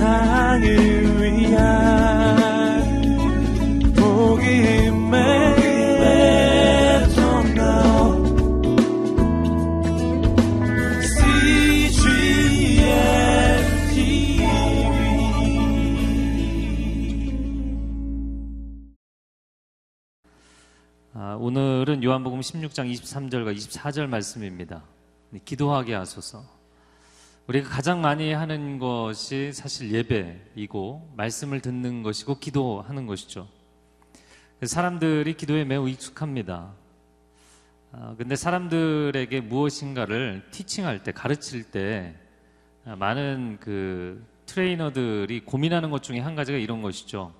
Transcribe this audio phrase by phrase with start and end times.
[0.00, 2.80] 세상을 위한
[3.94, 5.20] 복음의
[21.12, 24.82] 아, 오늘은 요한복음 16장 23절과 24절 말씀입니다.
[25.44, 26.59] 기도하게 하소서.
[27.50, 33.48] 우리가 가장 많이 하는 것이 사실 예배이고 말씀을 듣는 것이고 기도하는 것이죠.
[34.62, 36.72] 사람들이 기도에 매우 익숙합니다.
[37.90, 42.14] 아, 근데 사람들에게 무엇인가를 티칭할 때, 가르칠 때
[42.84, 47.34] 많은 그 트레이너들이 고민하는 것 중에 한 가지가 이런 것이죠.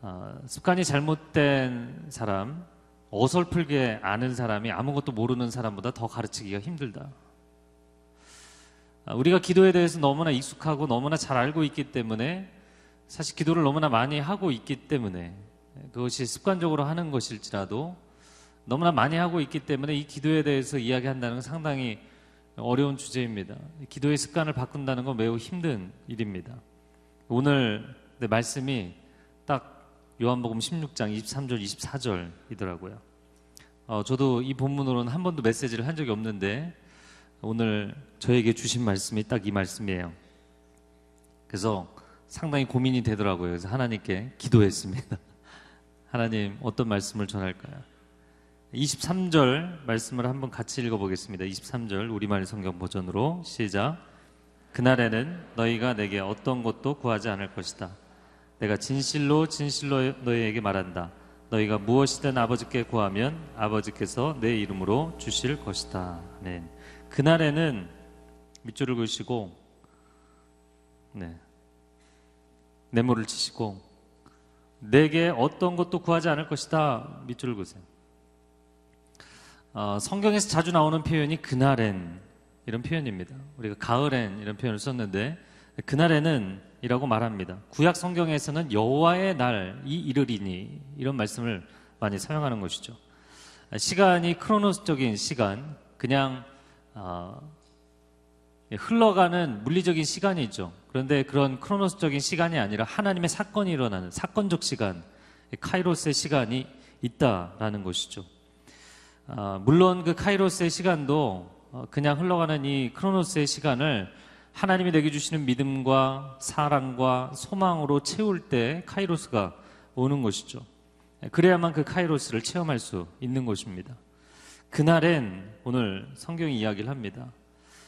[0.00, 2.64] 아, 습관이 잘못된 사람,
[3.10, 7.10] 어설프게 아는 사람이 아무것도 모르는 사람보다 더 가르치기가 힘들다.
[9.10, 12.46] 아, 우리가 기도에 대해서 너무나 익숙하고 너무나 잘 알고 있기 때문에
[13.06, 15.34] 사실 기도를 너무나 많이 하고 있기 때문에
[15.92, 17.96] 그것이 습관적으로 하는 것일지라도
[18.66, 21.98] 너무나 많이 하고 있기 때문에 이 기도에 대해서 이야기한다는 건 상당히
[22.56, 23.56] 어려운 주제입니다.
[23.88, 26.60] 기도의 습관을 바꾼다는 건 매우 힘든 일입니다.
[27.28, 28.92] 오늘 내 말씀이
[29.46, 29.90] 딱
[30.20, 32.98] 요한복음 16장 23절 24절이더라고요.
[33.86, 36.74] 어, 저도 이 본문으로는 한 번도 메시지를 한 적이 없는데
[37.40, 40.12] 오늘 저에게 주신 말씀이 딱 이 말씀이에요.
[41.46, 41.86] 그래서
[42.26, 43.50] 상당히 고민이 되더라고요.
[43.50, 45.16] 그래서 하나님께 기도했습니다.
[46.10, 47.80] 하나님 어떤 말씀을 전할까요?
[48.74, 51.44] 23절 말씀을 한번 같이 읽어보겠습니다.
[51.44, 53.96] 23절 우리말 성경 버전으로 시작.
[54.72, 57.96] 그날에는 너희가 내게 어떤 것도 구하지 않을 것이다.
[58.58, 61.12] 내가 진실로 진실로 너희에게 말한다.
[61.50, 66.20] 너희가 무엇이든 아버지께 구하면 아버지께서 내 이름으로 주실 것이다.
[66.42, 66.62] 네.
[67.10, 67.88] 그날에는
[68.62, 69.56] 밑줄을 그으시고
[71.12, 71.36] 네.
[72.90, 73.80] 네모를 치시고
[74.80, 77.22] 내게 어떤 것도 구하지 않을 것이다.
[77.26, 77.82] 밑줄을 그으세요.
[79.72, 82.20] 어, 성경에서 자주 나오는 표현이 그날엔
[82.66, 83.36] 이런 표현입니다.
[83.56, 85.38] 우리가 가을엔 이런 표현을 썼는데
[85.84, 87.58] 그날에는 이라고 말합니다.
[87.70, 91.66] 구약 성경에서는 여호와의 날 이 이르리니 이런 말씀을
[91.98, 92.96] 많이 사용하는 것이죠.
[93.76, 96.44] 시간이 크로노스적인 시간, 그냥
[96.94, 97.40] 어,
[98.70, 100.72] 흘러가는 물리적인 시간이죠.
[100.88, 105.02] 그런데 그런 크로노스적인 시간이 아니라 하나님의 사건이 일어나는 사건적 시간,
[105.60, 106.66] 카이로스의 시간이
[107.02, 108.24] 있다라는 것이죠.
[109.26, 114.12] 어, 물론 그 카이로스의 시간도 어, 그냥 흘러가는 이 크로노스의 시간을
[114.52, 119.54] 하나님이 내게 주시는 믿음과 사랑과 소망으로 채울 때 카이로스가
[119.94, 120.64] 오는 것이죠.
[121.30, 123.94] 그래야만 그 카이로스를 체험할 수 있는 것입니다.
[124.70, 127.26] 그날엔 오늘 성경이 이야기를 합니다.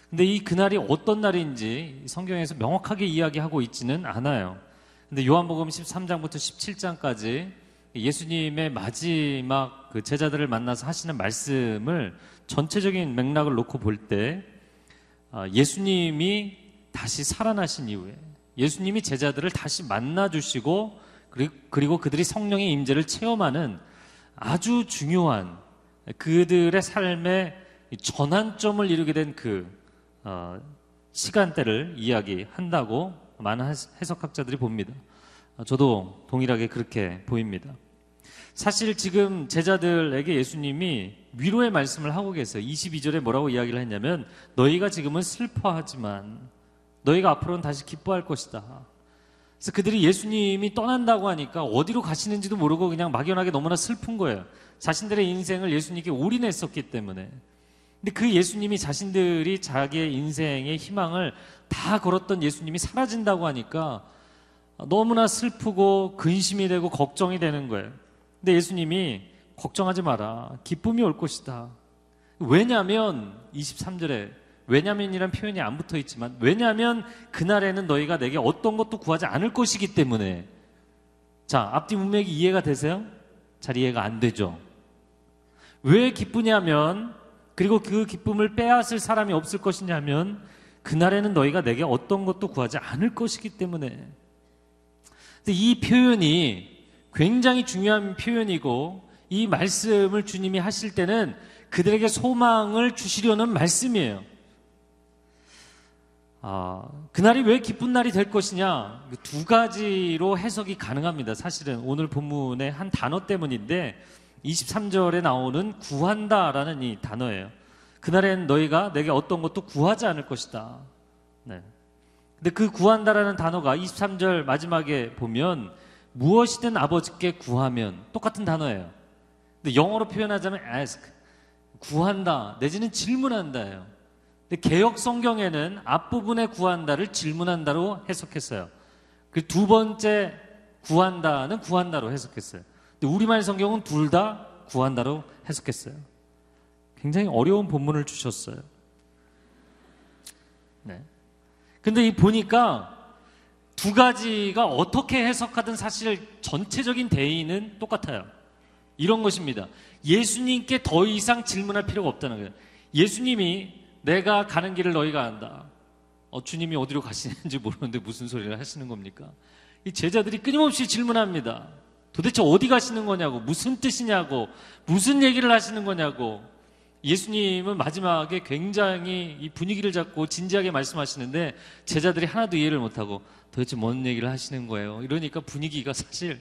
[0.09, 4.59] 근데 이 그날이 어떤 날인지 성경에서 명확하게 이야기하고 있지는 않아요.
[5.09, 7.53] 근데 요한복음 13장부터 17장까지
[7.95, 14.45] 예수님의 마지막 그 제자들을 만나서 하시는 말씀을 전체적인 맥락을 놓고 볼때
[15.33, 16.57] 아, 예수님이
[16.93, 18.17] 다시 살아나신 이후에
[18.59, 20.99] 예수님이 제자들을 다시 만나 주시고
[21.71, 23.79] 그리고 그들이 성령의 임재를 체험하는
[24.35, 25.59] 아주 중요한
[26.17, 27.57] 그들의 삶의
[28.01, 29.67] 전환점을 이루게 된그
[30.25, 30.61] 어,
[31.13, 33.67] 시간대를 이야기한다고 많은
[34.01, 34.93] 해석학자들이 봅니다.
[35.67, 37.75] 저도 동일하게 그렇게 보입니다.
[38.55, 42.65] 사실 지금 제자들에게 예수님이 위로의 말씀을 하고 계세요.
[42.65, 46.41] 22절에 뭐라고 이야기를 했냐면 너희가 지금은 슬퍼하지만
[47.03, 48.63] 너희가 앞으로는 다시 기뻐할 것이다.
[49.61, 54.47] 그래서 그들이 예수님이 떠난다고 하니까 어디로 가시는지도 모르고 그냥 막연하게 너무나 슬픈 거예요.
[54.79, 57.29] 자신들의 인생을 예수님께 올인했었기 때문에.
[58.01, 61.35] 근데 그 예수님이 자신들이 자기의 인생의 희망을
[61.69, 64.03] 다 걸었던 예수님이 사라진다고 하니까
[64.89, 67.93] 너무나 슬프고 근심이 되고 걱정이 되는 거예요.
[68.41, 69.21] 근데 예수님이
[69.57, 70.57] 걱정하지 마라.
[70.65, 71.69] 기쁨이 올 것이다.
[72.39, 79.53] 왜냐하면 23절에 왜냐면이란 표현이 안 붙어 있지만 왜냐하면 그날에는 너희가 내게 어떤 것도 구하지 않을
[79.53, 80.47] 것이기 때문에
[81.47, 83.05] 자 앞뒤 문맥이 이해가 되세요?
[83.59, 84.59] 잘 이해가 안 되죠.
[85.83, 87.15] 왜 기쁘냐면
[87.55, 90.41] 그리고 그 기쁨을 빼앗을 사람이 없을 것이냐면
[90.83, 94.09] 그날에는 너희가 내게 어떤 것도 구하지 않을 것이기 때문에
[95.47, 96.81] 이 표현이
[97.15, 101.35] 굉장히 중요한 표현이고 이 말씀을 주님이 하실 때는
[101.71, 104.23] 그들에게 소망을 주시려는 말씀이에요.
[106.43, 109.09] 아, 그날이 왜 기쁜 날이 될 것이냐?
[109.23, 111.35] 두 가지로 해석이 가능합니다.
[111.35, 114.03] 사실은 오늘 본문의 한 단어 때문인데
[114.45, 117.51] 23절에 나오는 구한다라는 이 단어예요.
[118.01, 120.79] 그날엔 너희가 내게 어떤 것도 구하지 않을 것이다.
[121.45, 121.63] 네.
[122.39, 125.73] 근데 그 구한다라는 단어가 23절 마지막에 보면
[126.13, 128.91] 무엇이든 아버지께 구하면 똑같은 단어예요.
[129.63, 131.03] 근데 영어로 표현하자면 ask
[131.81, 134.00] 구한다 내지는 질문한다예요.
[134.51, 138.69] 근데 개혁 성경에는 앞부분에 구한다를 질문한다로 해석했어요.
[139.31, 140.35] 그 두 번째
[140.83, 142.63] 구한다는 구한다로 해석했어요.
[142.99, 145.95] 근데 우리말 성경은 둘 다 구한다로 해석했어요.
[147.01, 148.57] 굉장히 어려운 본문을 주셨어요.
[150.83, 151.01] 네.
[151.81, 152.97] 근데 이 보니까
[153.77, 158.27] 두 가지가 어떻게 해석하든 사실 전체적인 대의는 똑같아요.
[158.97, 159.69] 이런 것입니다.
[160.05, 162.51] 예수님께 더 이상 질문할 필요가 없다는 거예요.
[162.93, 165.65] 예수님이 내가 가는 길을 너희가 안다.
[166.31, 169.31] 어, 주님이 어디로 가시는지 모르는데 무슨 소리를 하시는 겁니까?
[169.85, 171.69] 이 제자들이 끊임없이 질문합니다.
[172.13, 174.49] 도대체 어디 가시는 거냐고, 무슨 뜻이냐고,
[174.87, 176.43] 무슨 얘기를 하시는 거냐고.
[177.03, 181.55] 예수님은 마지막에 굉장히 이 분위기를 잡고 진지하게 말씀하시는데
[181.87, 185.03] 제자들이 하나도 이해를 못하고 도대체 뭔 얘기를 하시는 거예요.
[185.03, 186.41] 이러니까 분위기가 사실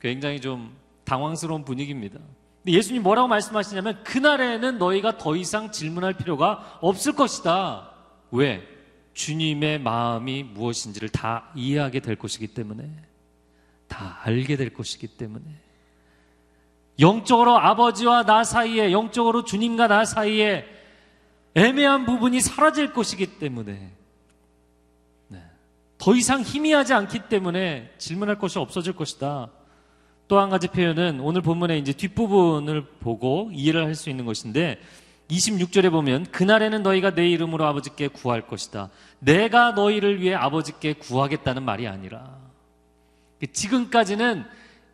[0.00, 2.18] 굉장히 좀 당황스러운 분위기입니다.
[2.64, 7.90] 근데 예수님 뭐라고 말씀하시냐면 그날에는 너희가 더 이상 질문할 필요가 없을 것이다.
[8.30, 8.66] 왜?
[9.12, 12.90] 주님의 마음이 무엇인지를 다 이해하게 될 것이기 때문에
[13.86, 15.44] 다 알게 될 것이기 때문에
[17.00, 20.64] 영적으로 아버지와 나 사이에 영적으로 주님과 나 사이에
[21.54, 23.92] 애매한 부분이 사라질 것이기 때문에
[25.28, 25.42] 네.
[25.98, 29.50] 더 이상 희미하지 않기 때문에 질문할 것이 없어질 것이다.
[30.28, 34.78] 또 한 가지 표현은 오늘 본문의 이제 뒷부분을 보고 이해를 할 수 있는 것인데
[35.30, 38.90] 26절에 보면 그날에는 너희가 내 이름으로 아버지께 구할 것이다.
[39.20, 42.38] 내가 너희를 위해 아버지께 구하겠다는 말이 아니라
[43.52, 44.44] 지금까지는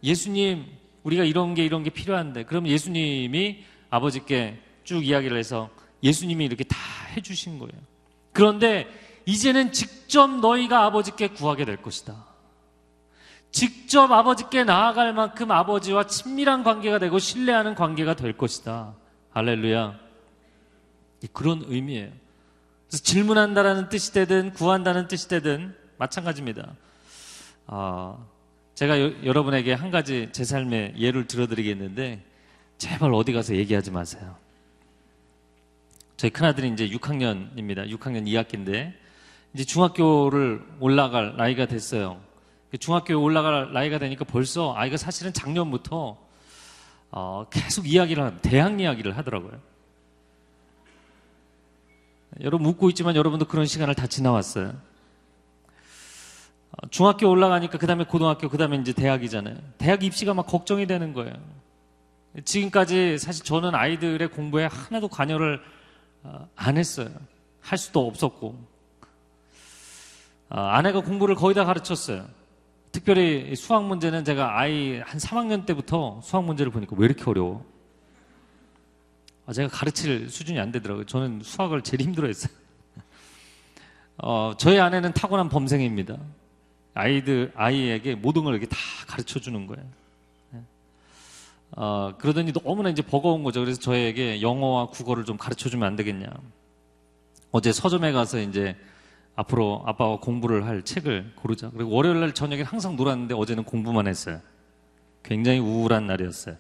[0.03, 0.67] 예수님
[1.03, 5.71] 우리가 이런 게 이런 게 필요한데 그러면 예수님이 아버지께 쭉 이야기를 해서
[6.03, 6.77] 예수님이 이렇게 다
[7.17, 7.73] 해주신 거예요.
[8.32, 8.87] 그런데
[9.27, 12.30] 이제는 직접 너희가 아버지께 구하게 될 것이다.
[13.50, 18.94] 직접 아버지께 나아갈 만큼 아버지와 친밀한 관계가 되고 신뢰하는 관계가 될 것이다.
[19.31, 19.99] 할렐루야.
[21.32, 22.11] 그런 의미예요.
[22.88, 26.75] 그래서 질문한다라는 뜻이 되든 구한다는 뜻이 되든 마찬가지입니다.
[27.67, 28.26] 어,
[28.75, 32.25] 제가 여, 여러분에게 한 가지 제 삶의 예를 들어드리겠는데
[32.79, 34.37] 제발 어디 가서 얘기하지 마세요.
[36.17, 37.88] 저희 큰아들이 이제 6학년입니다.
[37.91, 38.94] 6학년 2학기인데
[39.55, 42.20] 이제 중학교를 올라갈 나이가 됐어요.
[42.78, 46.17] 중학교에 올라갈 나이가 되니까 벌써 아이가 사실은 작년부터
[47.11, 49.58] 어, 계속 이야기를 대학 이야기를 하더라고요.
[52.40, 54.69] 여러분 웃고 있지만 여러분도 그런 시간을 다 지나왔어요.
[56.72, 59.56] 어, 중학교 올라가니까 그 다음에 고등학교, 그 다음에 이제 대학이잖아요.
[59.78, 61.34] 대학 입시가 막 걱정이 되는 거예요.
[62.44, 65.61] 지금까지 사실 저는 아이들의 공부에 하나도 관여를
[66.22, 67.08] 어, 안 했어요.
[67.61, 68.56] 할 수도 없었고.
[70.50, 72.26] 어, 아내가 공부를 거의 다 가르쳤어요.
[72.92, 77.64] 특별히 수학 문제는 제가 아이 한 3학년 때부터 수학 문제를 보니까 왜 이렇게 어려워?
[79.46, 81.06] 아, 제가 가르칠 수준이 안 되더라고요.
[81.06, 82.52] 저는 수학을 제일 힘들어 했어요.
[84.19, 86.19] 어, 저희 아내는 타고난 범생입니다.
[86.94, 88.76] 아이들, 아이에게 모든 걸 이렇게 다
[89.06, 89.84] 가르쳐 주는 거예요.
[90.50, 90.60] 네.
[91.72, 93.60] 어, 그러더니 너무나 이제 버거운 거죠.
[93.60, 96.28] 그래서 저에게 영어와 국어를 좀 가르쳐 주면 안 되겠냐.
[97.52, 98.76] 어제 서점에 가서 이제
[99.37, 101.70] 앞으로 아빠와 공부를 할 책을 고르자.
[101.70, 104.41] 그리고 월요일 날 저녁에 항상 놀았는데 어제는 공부만 했어요.
[105.22, 106.56] 굉장히 우울한 날이었어요.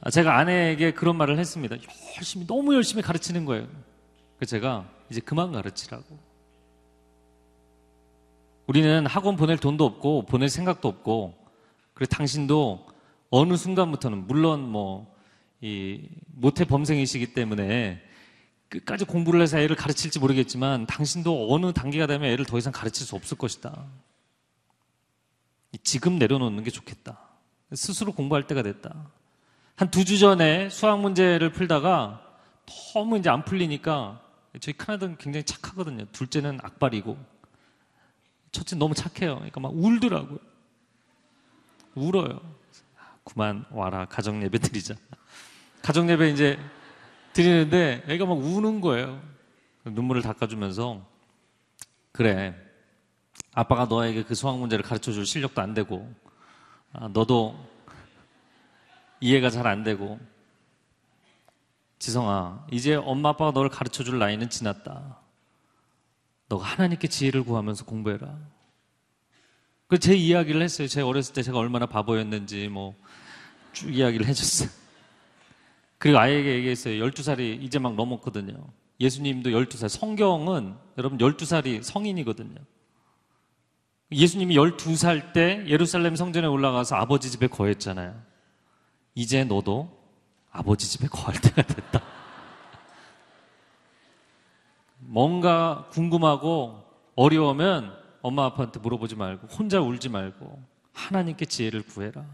[0.00, 1.76] 아, 제가 아내에게 그런 말을 했습니다.
[2.16, 3.66] 열심히, 너무 열심히 가르치는 거예요.
[4.36, 6.04] 그래서 제가 이제 그만 가르치라고.
[8.66, 11.34] 우리는 학원 보낼 돈도 없고, 보낼 생각도 없고,
[11.94, 12.86] 그리고 당신도
[13.30, 15.14] 어느 순간부터는, 물론 뭐,
[15.62, 18.02] 이, 모태 범생이시기 때문에
[18.80, 23.14] 끝까지 공부를 해서 애를 가르칠지 모르겠지만 당신도 어느 단계가 되면 애를 더 이상 가르칠 수
[23.16, 23.86] 없을 것이다.
[25.82, 27.18] 지금 내려놓는 게 좋겠다.
[27.72, 29.10] 스스로 공부할 때가 됐다.
[29.76, 32.20] 한 두 주 전에 수학 문제를 풀다가
[32.94, 34.20] 너무 이제 안 풀리니까
[34.60, 36.06] 저희 큰아들은 굉장히 착하거든요.
[36.12, 37.18] 둘째는 악발이고
[38.52, 39.34] 첫째 너무 착해요.
[39.36, 40.38] 그러니까 막 울더라고요.
[41.96, 42.40] 울어요.
[43.24, 44.94] 그만 와라 가정 예배 드리자.
[45.82, 46.58] 가정 예배 이제
[47.34, 49.20] 드리는데 애가 막 우는 거예요.
[49.84, 51.04] 눈물을 닦아주면서
[52.12, 52.54] 그래
[53.52, 56.10] 아빠가 너에게 그 수학 문제를 가르쳐 줄 실력도 안 되고
[56.92, 57.54] 아, 너도
[59.20, 60.18] 이해가 잘 안 되고
[61.98, 65.18] 지성아 이제 엄마 아빠가 너를 가르쳐 줄 나이는 지났다.
[66.48, 68.36] 너가 하나님께 지혜를 구하면서 공부해라.
[69.88, 70.88] 그 제 이야기를 했어요.
[70.88, 72.94] 제 어렸을 때 제가 얼마나 바보였는지 뭐
[73.72, 74.68] 쭉 이야기를 해줬어요.
[76.04, 77.02] 그리고 아이에게 얘기했어요.
[77.02, 78.62] 12살이 이제 막 넘었거든요.
[79.00, 79.88] 예수님도 12살.
[79.88, 82.56] 성경은 여러분 12살이 성인이거든요.
[84.12, 88.20] 예수님이 12살 때 예루살렘 성전에 올라가서 아버지 집에 거했잖아요.
[89.14, 89.98] 이제 너도
[90.52, 92.02] 아버지 집에 거할 때가 됐다.
[95.00, 96.84] 뭔가 궁금하고
[97.16, 102.26] 어려우면 엄마 아빠한테 물어보지 말고 혼자 울지 말고 하나님께 지혜를 구해라.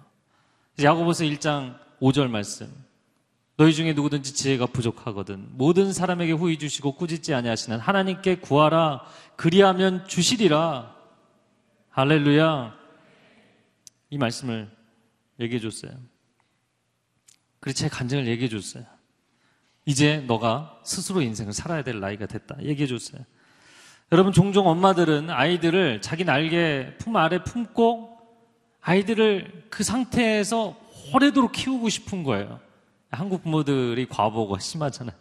[0.83, 2.89] 야고보서 1장 5절 말씀.
[3.61, 9.05] 너희 중에 누구든지 지혜가 부족하거든 모든 사람에게 후히 주시고 꾸짖지 아니하시는 하나님께 구하라
[9.37, 10.97] 그리하면 주시리라.
[11.90, 12.75] 할렐루야.
[14.09, 14.71] 이 말씀을
[15.40, 15.93] 얘기해 줬어요.
[17.61, 18.85] 그래서 제 간증을 얘기해 줬어요.
[19.85, 22.57] 이제 너가 스스로 인생을 살아야 될 나이가 됐다.
[22.62, 23.21] 얘기해 줬어요.
[24.11, 28.21] 여러분, 종종 엄마들은 아이들을 자기 날개 품 아래 품고
[28.81, 30.81] 아이들을 그 상태에서
[31.12, 32.70] 오래도록 키우고 싶은 거예요.
[33.11, 35.17] 한국 부모들이 과보가 심하잖아요.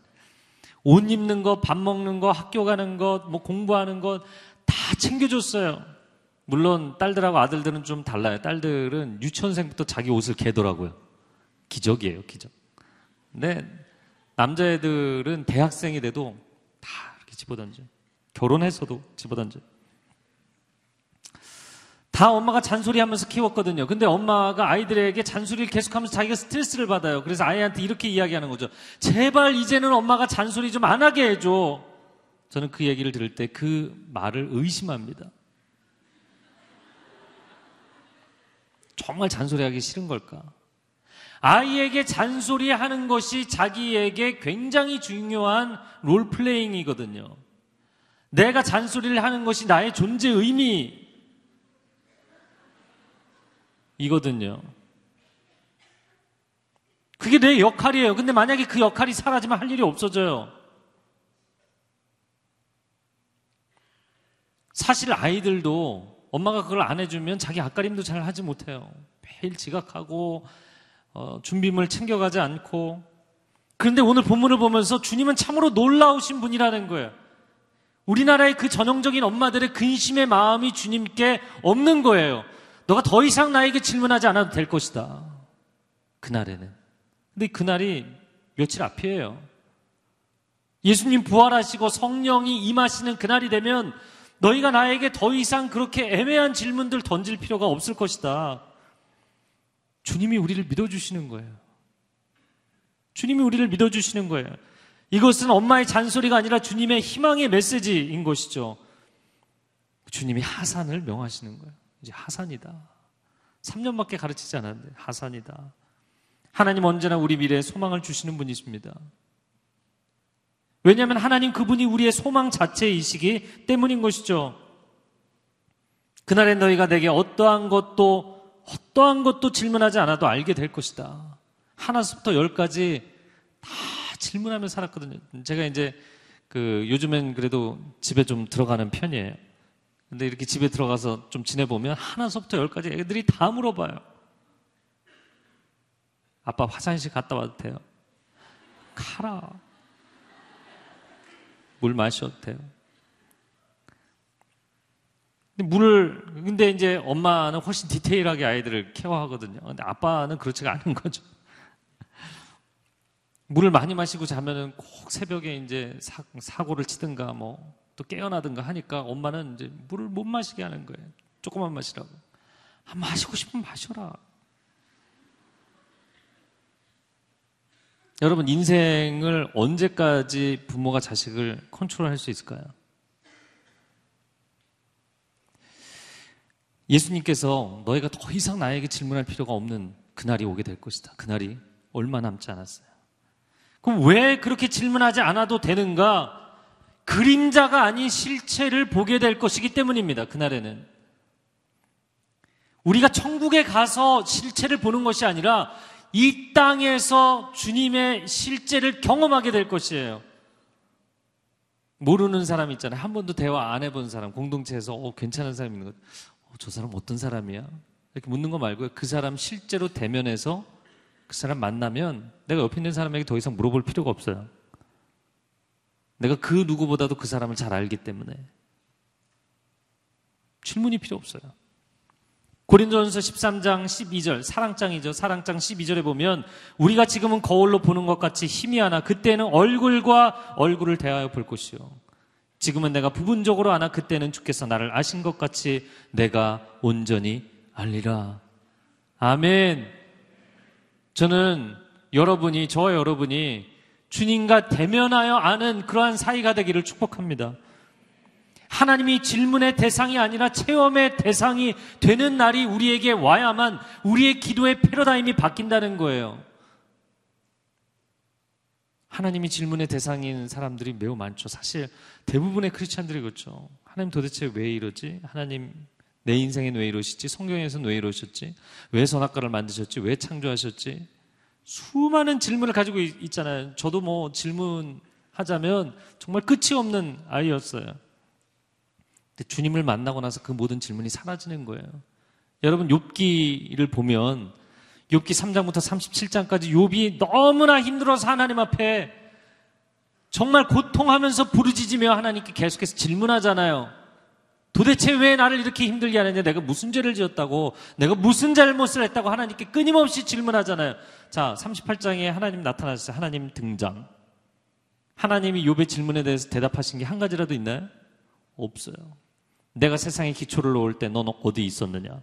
[0.84, 4.24] 옷 입는 것, 밥 먹는 것, 학교 가는 것, 뭐 공부하는 것
[4.70, 5.84] 다 챙겨줬어요.
[6.46, 8.40] 물론 딸들하고 아들들은 좀 달라요.
[8.42, 10.96] 딸들은 유치원생부터 자기 옷을 개더라고요.
[11.70, 12.52] 기적이에요, 기적.
[13.32, 13.68] 근데
[14.36, 16.38] 남자애들은 대학생이 돼도
[16.80, 17.84] 다 이렇게 집어던져.
[18.34, 19.60] 결혼해서도 집어던져.
[22.20, 23.88] 다 엄마가 잔소리하면서 키웠거든요.
[23.88, 27.24] 근데 엄마가 아이들에게 잔소리를 계속하면서 자기가 스트레스를 받아요.
[27.24, 28.68] 그래서 아이한테 이렇게 이야기하는 거죠.
[29.00, 31.82] 제발 이제는 엄마가 잔소리 좀 안 하게 해줘.
[32.50, 35.32] 저는 그 얘기를 들을 때 그 말을 의심합니다.
[38.98, 40.44] 정말 잔소리하기 싫은 걸까?
[41.40, 47.38] 아이에게 잔소리하는 것이 자기에게 굉장히 중요한 롤플레잉이거든요.
[48.30, 50.99] 내가 잔소리를 하는 것이 나의 존재 의미
[54.00, 54.62] 이거든요.
[57.20, 58.16] 그게 내 역할이에요.
[58.16, 60.52] 근데 만약에 그 역할이 사라지면 할 일이 없어져요.
[64.74, 68.90] 사실 아이들도 엄마가 그걸 안 해주면 자기 앞가림도 잘 하지 못해요.
[69.22, 70.46] 매일 지각하고
[71.14, 73.04] 어, 준비물 챙겨가지 않고
[73.76, 77.12] 그런데 오늘 본문을 보면서 주님은 참으로 놀라우신 분이라는 거예요.
[78.06, 82.46] 우리나라의 그 전형적인 엄마들의 근심의 마음이 주님께 없는 거예요.
[82.90, 85.24] 너가 더 이상 나에게 질문하지 않아도 될 것이다.
[86.22, 86.74] 그날에는.
[87.36, 88.04] 근데 그날이
[88.56, 89.40] 며칠 앞이에요.
[90.84, 93.94] 예수님 부활하시고 성령이 임하시는 그날이 되면
[94.40, 98.64] 너희가 나에게 더 이상 그렇게 애매한 질문들 던질 필요가 없을 것이다.
[100.02, 101.56] 주님이 우리를 믿어주시는 거예요.
[103.14, 104.48] 주님이 우리를 믿어주시는 거예요.
[105.12, 108.78] 이것은 엄마의 잔소리가 아니라 주님의 희망의 메시지인 것이죠.
[110.10, 111.79] 주님이 하산을 명하시는 거예요.
[112.02, 112.90] 이제 하산이다.
[113.62, 115.74] 3년밖에 가르치지 않았는데 하산이다.
[116.52, 118.94] 하나님 언제나 우리 미래에 소망을 주시는 분이십니다.
[120.84, 124.58] 왜냐하면 하나님 그분이 우리의 소망 자체이시기 때문인 것이죠.
[126.26, 131.38] 그날에 너희가 내게 어떠한 것도 어떠한 것도 질문하지 않아도 알게 될 것이다.
[131.76, 133.02] 하나부터 열까지
[133.62, 133.70] 다
[134.20, 135.20] 질문하며 살았거든요.
[135.44, 135.96] 제가 이제
[136.48, 139.34] 그 요즘엔 그래도 집에 좀 들어가는 편이에요.
[140.10, 144.00] 근데 이렇게 집에 들어가서 좀 지내보면 하나서부터 열까지 애들이 다 물어봐요.
[146.44, 147.78] 아빠 화장실 갔다 와도 돼요?
[148.96, 149.50] 가라.
[151.80, 152.58] 물 마셔도 돼요.
[155.56, 159.60] 근데 물을, 근데 이제 엄마는 훨씬 디테일하게 아이들을 케어하거든요.
[159.60, 161.22] 근데 아빠는 그렇지가 않은 거죠.
[163.46, 169.56] 물을 많이 마시고 자면은 꼭 새벽에 이제 사, 고를 치든가 뭐 또 깨어나든가 하니까 엄마는
[169.56, 171.06] 이제 물을 못 마시게 하는 거예요.
[171.42, 172.08] 조금만 마시라고.
[172.86, 174.14] 아, 마시고 싶으면 마셔라.
[178.22, 182.64] 여러분, 인생을 언제까지 부모가 자식을 컨트롤 할 수 있을까요?
[186.90, 191.16] 예수님께서 너희가 더 이상 나에게 질문할 필요가 없는 그날이 오게 될 것이다.
[191.18, 191.60] 그날이
[191.92, 192.88] 얼마 남지 않았어요.
[193.82, 196.40] 그럼 왜 그렇게 질문하지 않아도 되는가?
[197.10, 200.26] 그림자가 아닌 실체를 보게 될 것이기 때문입니다.
[200.26, 200.86] 그날에는.
[202.84, 205.72] 우리가 천국에 가서 실체를 보는 것이 아니라
[206.14, 210.22] 이 땅에서 주님의 실제를 경험하게 될 것이에요.
[211.98, 213.02] 모르는 사람 있잖아요.
[213.02, 215.96] 한 번도 대화 안 해본 사람, 공동체에서 어, 괜찮은 사람 있는 것.
[216.46, 217.68] 어, 저 사람 어떤 사람이야?
[218.14, 218.90] 이렇게 묻는 거 말고요.
[218.94, 220.64] 그 사람 실제로 대면해서
[221.26, 224.48] 그 사람 만나면 내가 옆에 있는 사람에게 더 이상 물어볼 필요가 없어요.
[226.20, 228.34] 내가 그 누구보다도 그 사람을 잘 알기 때문에
[230.64, 231.42] 질문이 필요 없어요.
[232.68, 235.12] 고린도전서 13장 12절 사랑장이죠.
[235.12, 236.44] 사랑장 12절에 보면
[236.78, 241.80] 우리가 지금은 거울로 보는 것 같이 힘이 하나 그때는 얼굴과 얼굴을 대하여 볼 것이요.
[242.60, 248.40] 지금은 내가 부분적으로 아나 그때는 주께서 나를 아신 것 같이 내가 온전히 알리라.
[249.18, 249.88] 아멘.
[251.16, 251.76] 저는
[252.14, 253.66] 여러분이 저 여러분이
[254.10, 257.56] 주님과 대면하여 아는 그러한 사이가 되기를 축복합니다.
[258.68, 266.42] 하나님이 질문의 대상이 아니라 체험의 대상이 되는 날이 우리에게 와야만 우리의 기도의 패러다임이 바뀐다는 거예요.
[269.08, 271.50] 하나님이 질문의 대상인 사람들이 매우 많죠.
[271.50, 271.90] 사실
[272.26, 273.70] 대부분의 크리스찬들이 그렇죠.
[273.84, 275.20] 하나님 도대체 왜 이러지?
[275.24, 275.74] 하나님
[276.24, 277.28] 내 인생엔 왜 이러시지?
[277.28, 278.54] 성경에서는 왜 이러셨지?
[278.92, 280.00] 왜 선악과를 만드셨지?
[280.00, 281.08] 왜 창조하셨지?
[281.70, 287.86] 수많은 질문을 가지고 있, 잖아요 저도 뭐 질문하자면 정말 끝이 없는 아이였어요.
[287.86, 291.84] 근데 주님을 만나고 나서 그 모든 질문이 사라지는 거예요.
[292.64, 294.52] 여러분 욥기를 보면
[295.12, 295.78] 욥기 3장부터
[296.48, 299.14] 37장까지 욥이 너무나 힘들어서 하나님 앞에
[300.32, 303.99] 정말 고통하면서 부르짖으며 하나님께 계속해서 질문하잖아요.
[304.74, 306.42] 도대체 왜 나를 이렇게 힘들게 하느냐?
[306.44, 307.74] 내가 무슨 죄를 지었다고?
[307.98, 310.96] 내가 무슨 잘못을 했다고 하나님께 끊임없이 질문하잖아요.
[311.30, 313.16] 자, 38장에 하나님 나타나셨어요.
[313.16, 314.08] 하나님 등장.
[315.16, 317.88] 하나님이 욥의 질문에 대해서 대답하신 게 한 가지라도 있나요?
[318.56, 318.96] 없어요.
[319.74, 322.22] 내가 세상에 기초를 놓을 때 넌 어디 있었느냐?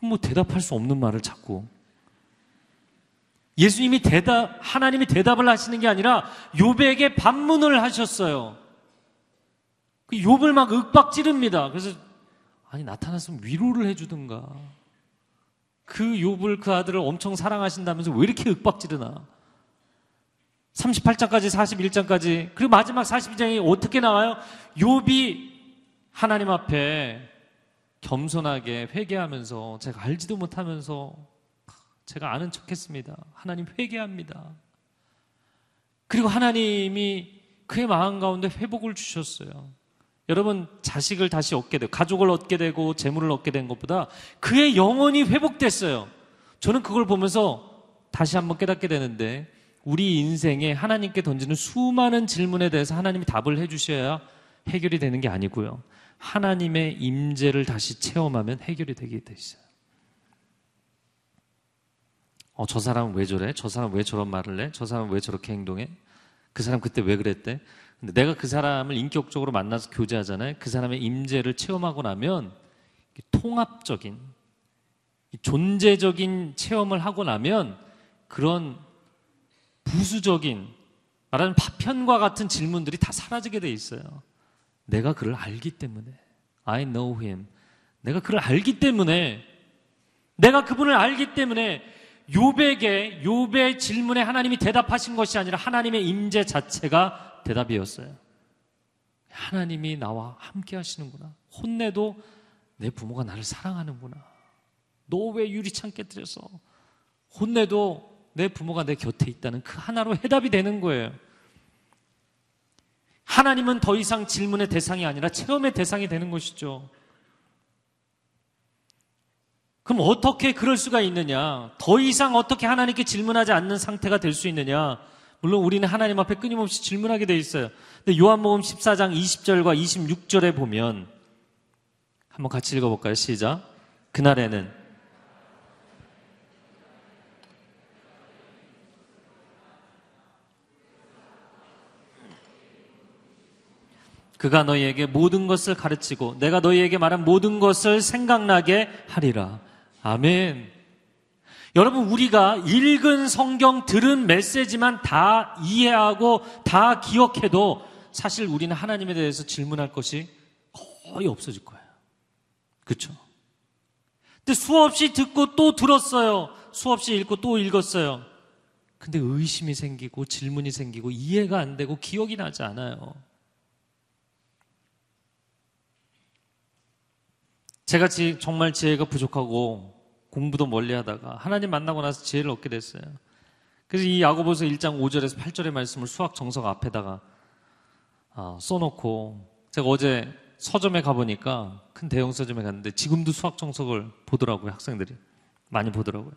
[0.00, 1.64] 뭐 대답할 수 없는 말을 자꾸.
[3.58, 8.56] 예수님이 대답, 하나님이 대답을 하시는 게 아니라 욥에게 반문을 하셨어요.
[10.10, 11.68] 그 욥을 막 윽박 지릅니다.
[11.70, 11.96] 그래서
[12.68, 14.48] 아니 나타났으면 위로를 해주든가.
[15.84, 19.24] 그 욥을 그 아들을 엄청 사랑하신다면서 왜 이렇게 윽박 지르나?
[20.72, 24.36] 38장까지 41장까지 그리고 마지막 42장이 어떻게 나와요?
[24.76, 25.50] 욥이
[26.10, 27.28] 하나님 앞에
[28.00, 31.14] 겸손하게 회개하면서 제가 알지도 못하면서
[32.06, 33.16] 제가 아는 척했습니다.
[33.34, 34.54] 하나님 회개합니다.
[36.08, 39.70] 그리고 하나님이 그의 마음 가운데 회복을 주셨어요.
[40.30, 44.06] 여러분 자식을 다시 얻게 되고 가족을 얻게 되고 재물을 얻게 된 것보다
[44.38, 46.08] 그의 영혼이 회복됐어요.
[46.60, 53.24] 저는 그걸 보면서 다시 한번 깨닫게 되는데 우리 인생에 하나님께 던지는 수많은 질문에 대해서 하나님이
[53.24, 54.20] 답을 해주셔야
[54.68, 55.82] 해결이 되는 게 아니고요.
[56.18, 59.60] 하나님의 임재를 다시 체험하면 해결이 되게 돼 있어요.
[62.52, 63.52] 어, 저 사람은 왜 저래?
[63.52, 64.70] 저 사람은 왜 저런 말을 해?
[64.72, 65.88] 저 사람은 왜 저렇게 행동해?
[66.52, 67.58] 그 사람 그때 왜 그랬대?
[68.00, 70.54] 근데 내가 그 사람을 인격적으로 만나서 교제하잖아요.
[70.58, 72.52] 그 사람의 임재를 체험하고 나면
[73.30, 74.18] 통합적인
[75.42, 77.78] 존재적인 체험을 하고 나면
[78.26, 78.78] 그런
[79.84, 80.66] 부수적인
[81.30, 84.00] 말하는 파편과 같은 질문들이 다 사라지게 돼 있어요.
[84.86, 86.10] 내가 그를 알기 때문에
[86.64, 87.46] I know him.
[88.00, 89.44] 내가 그를 알기 때문에
[90.36, 91.82] 내가 그분을 알기 때문에
[92.34, 98.16] 요백의 요배 질문에 하나님이 대답하신 것이 아니라 하나님의 임재 자체가 대답이었어요.
[99.30, 101.34] 하나님이 나와 함께 하시는구나.
[101.56, 102.16] 혼내도
[102.76, 104.16] 내 부모가 나를 사랑하는구나.
[105.06, 106.40] 너 왜 유리창 깨뜨려서
[107.38, 111.12] 혼내도 내 부모가 내 곁에 있다는 그 하나로 해답이 되는 거예요.
[113.24, 116.88] 하나님은 더 이상 질문의 대상이 아니라 체험의 대상이 되는 것이죠.
[119.82, 121.72] 그럼 어떻게 그럴 수가 있느냐?
[121.78, 125.00] 더 이상 어떻게 하나님께 질문하지 않는 상태가 될 수 있느냐?
[125.40, 127.70] 물론 우리는 하나님 앞에 끊임없이 질문하게 돼 있어요.
[128.04, 131.08] 근데 요한복음 14장 20절과 26절에 보면
[132.28, 133.14] 한번 같이 읽어볼까요?
[133.14, 133.62] 시작.
[134.12, 134.80] 그날에는
[144.36, 149.60] 그가 너희에게 모든 것을 가르치고 내가 너희에게 말한 모든 것을 생각나게 하리라.
[150.02, 150.79] 아멘.
[151.76, 159.92] 여러분, 우리가 읽은 성경 들은 메시지만 다 이해하고 다 기억해도 사실 우리는 하나님에 대해서 질문할
[159.92, 160.28] 것이
[161.12, 161.82] 거의 없어질 거예요.
[162.84, 163.14] 그렇죠?
[164.38, 166.50] 근데 수없이 듣고 또 들었어요.
[166.72, 168.24] 수없이 읽고 또 읽었어요.
[168.98, 173.14] 근데 의심이 생기고 질문이 생기고 이해가 안 되고 기억이 나지 않아요.
[177.86, 179.99] 제가 정말 지혜가 부족하고
[180.30, 183.02] 공부도 멀리 하다가 하나님 만나고 나서 지혜를 얻게 됐어요.
[183.88, 187.20] 그래서 이 야고보서 1장 5절에서 8절의 말씀을 수학 정석 앞에다가
[188.34, 195.16] 아, 써놓고 제가 어제 서점에 가보니까 큰 대형 서점에 갔는데 지금도 수학 정석을 보더라고요 학생들이
[195.68, 196.32] 많이 보더라고요.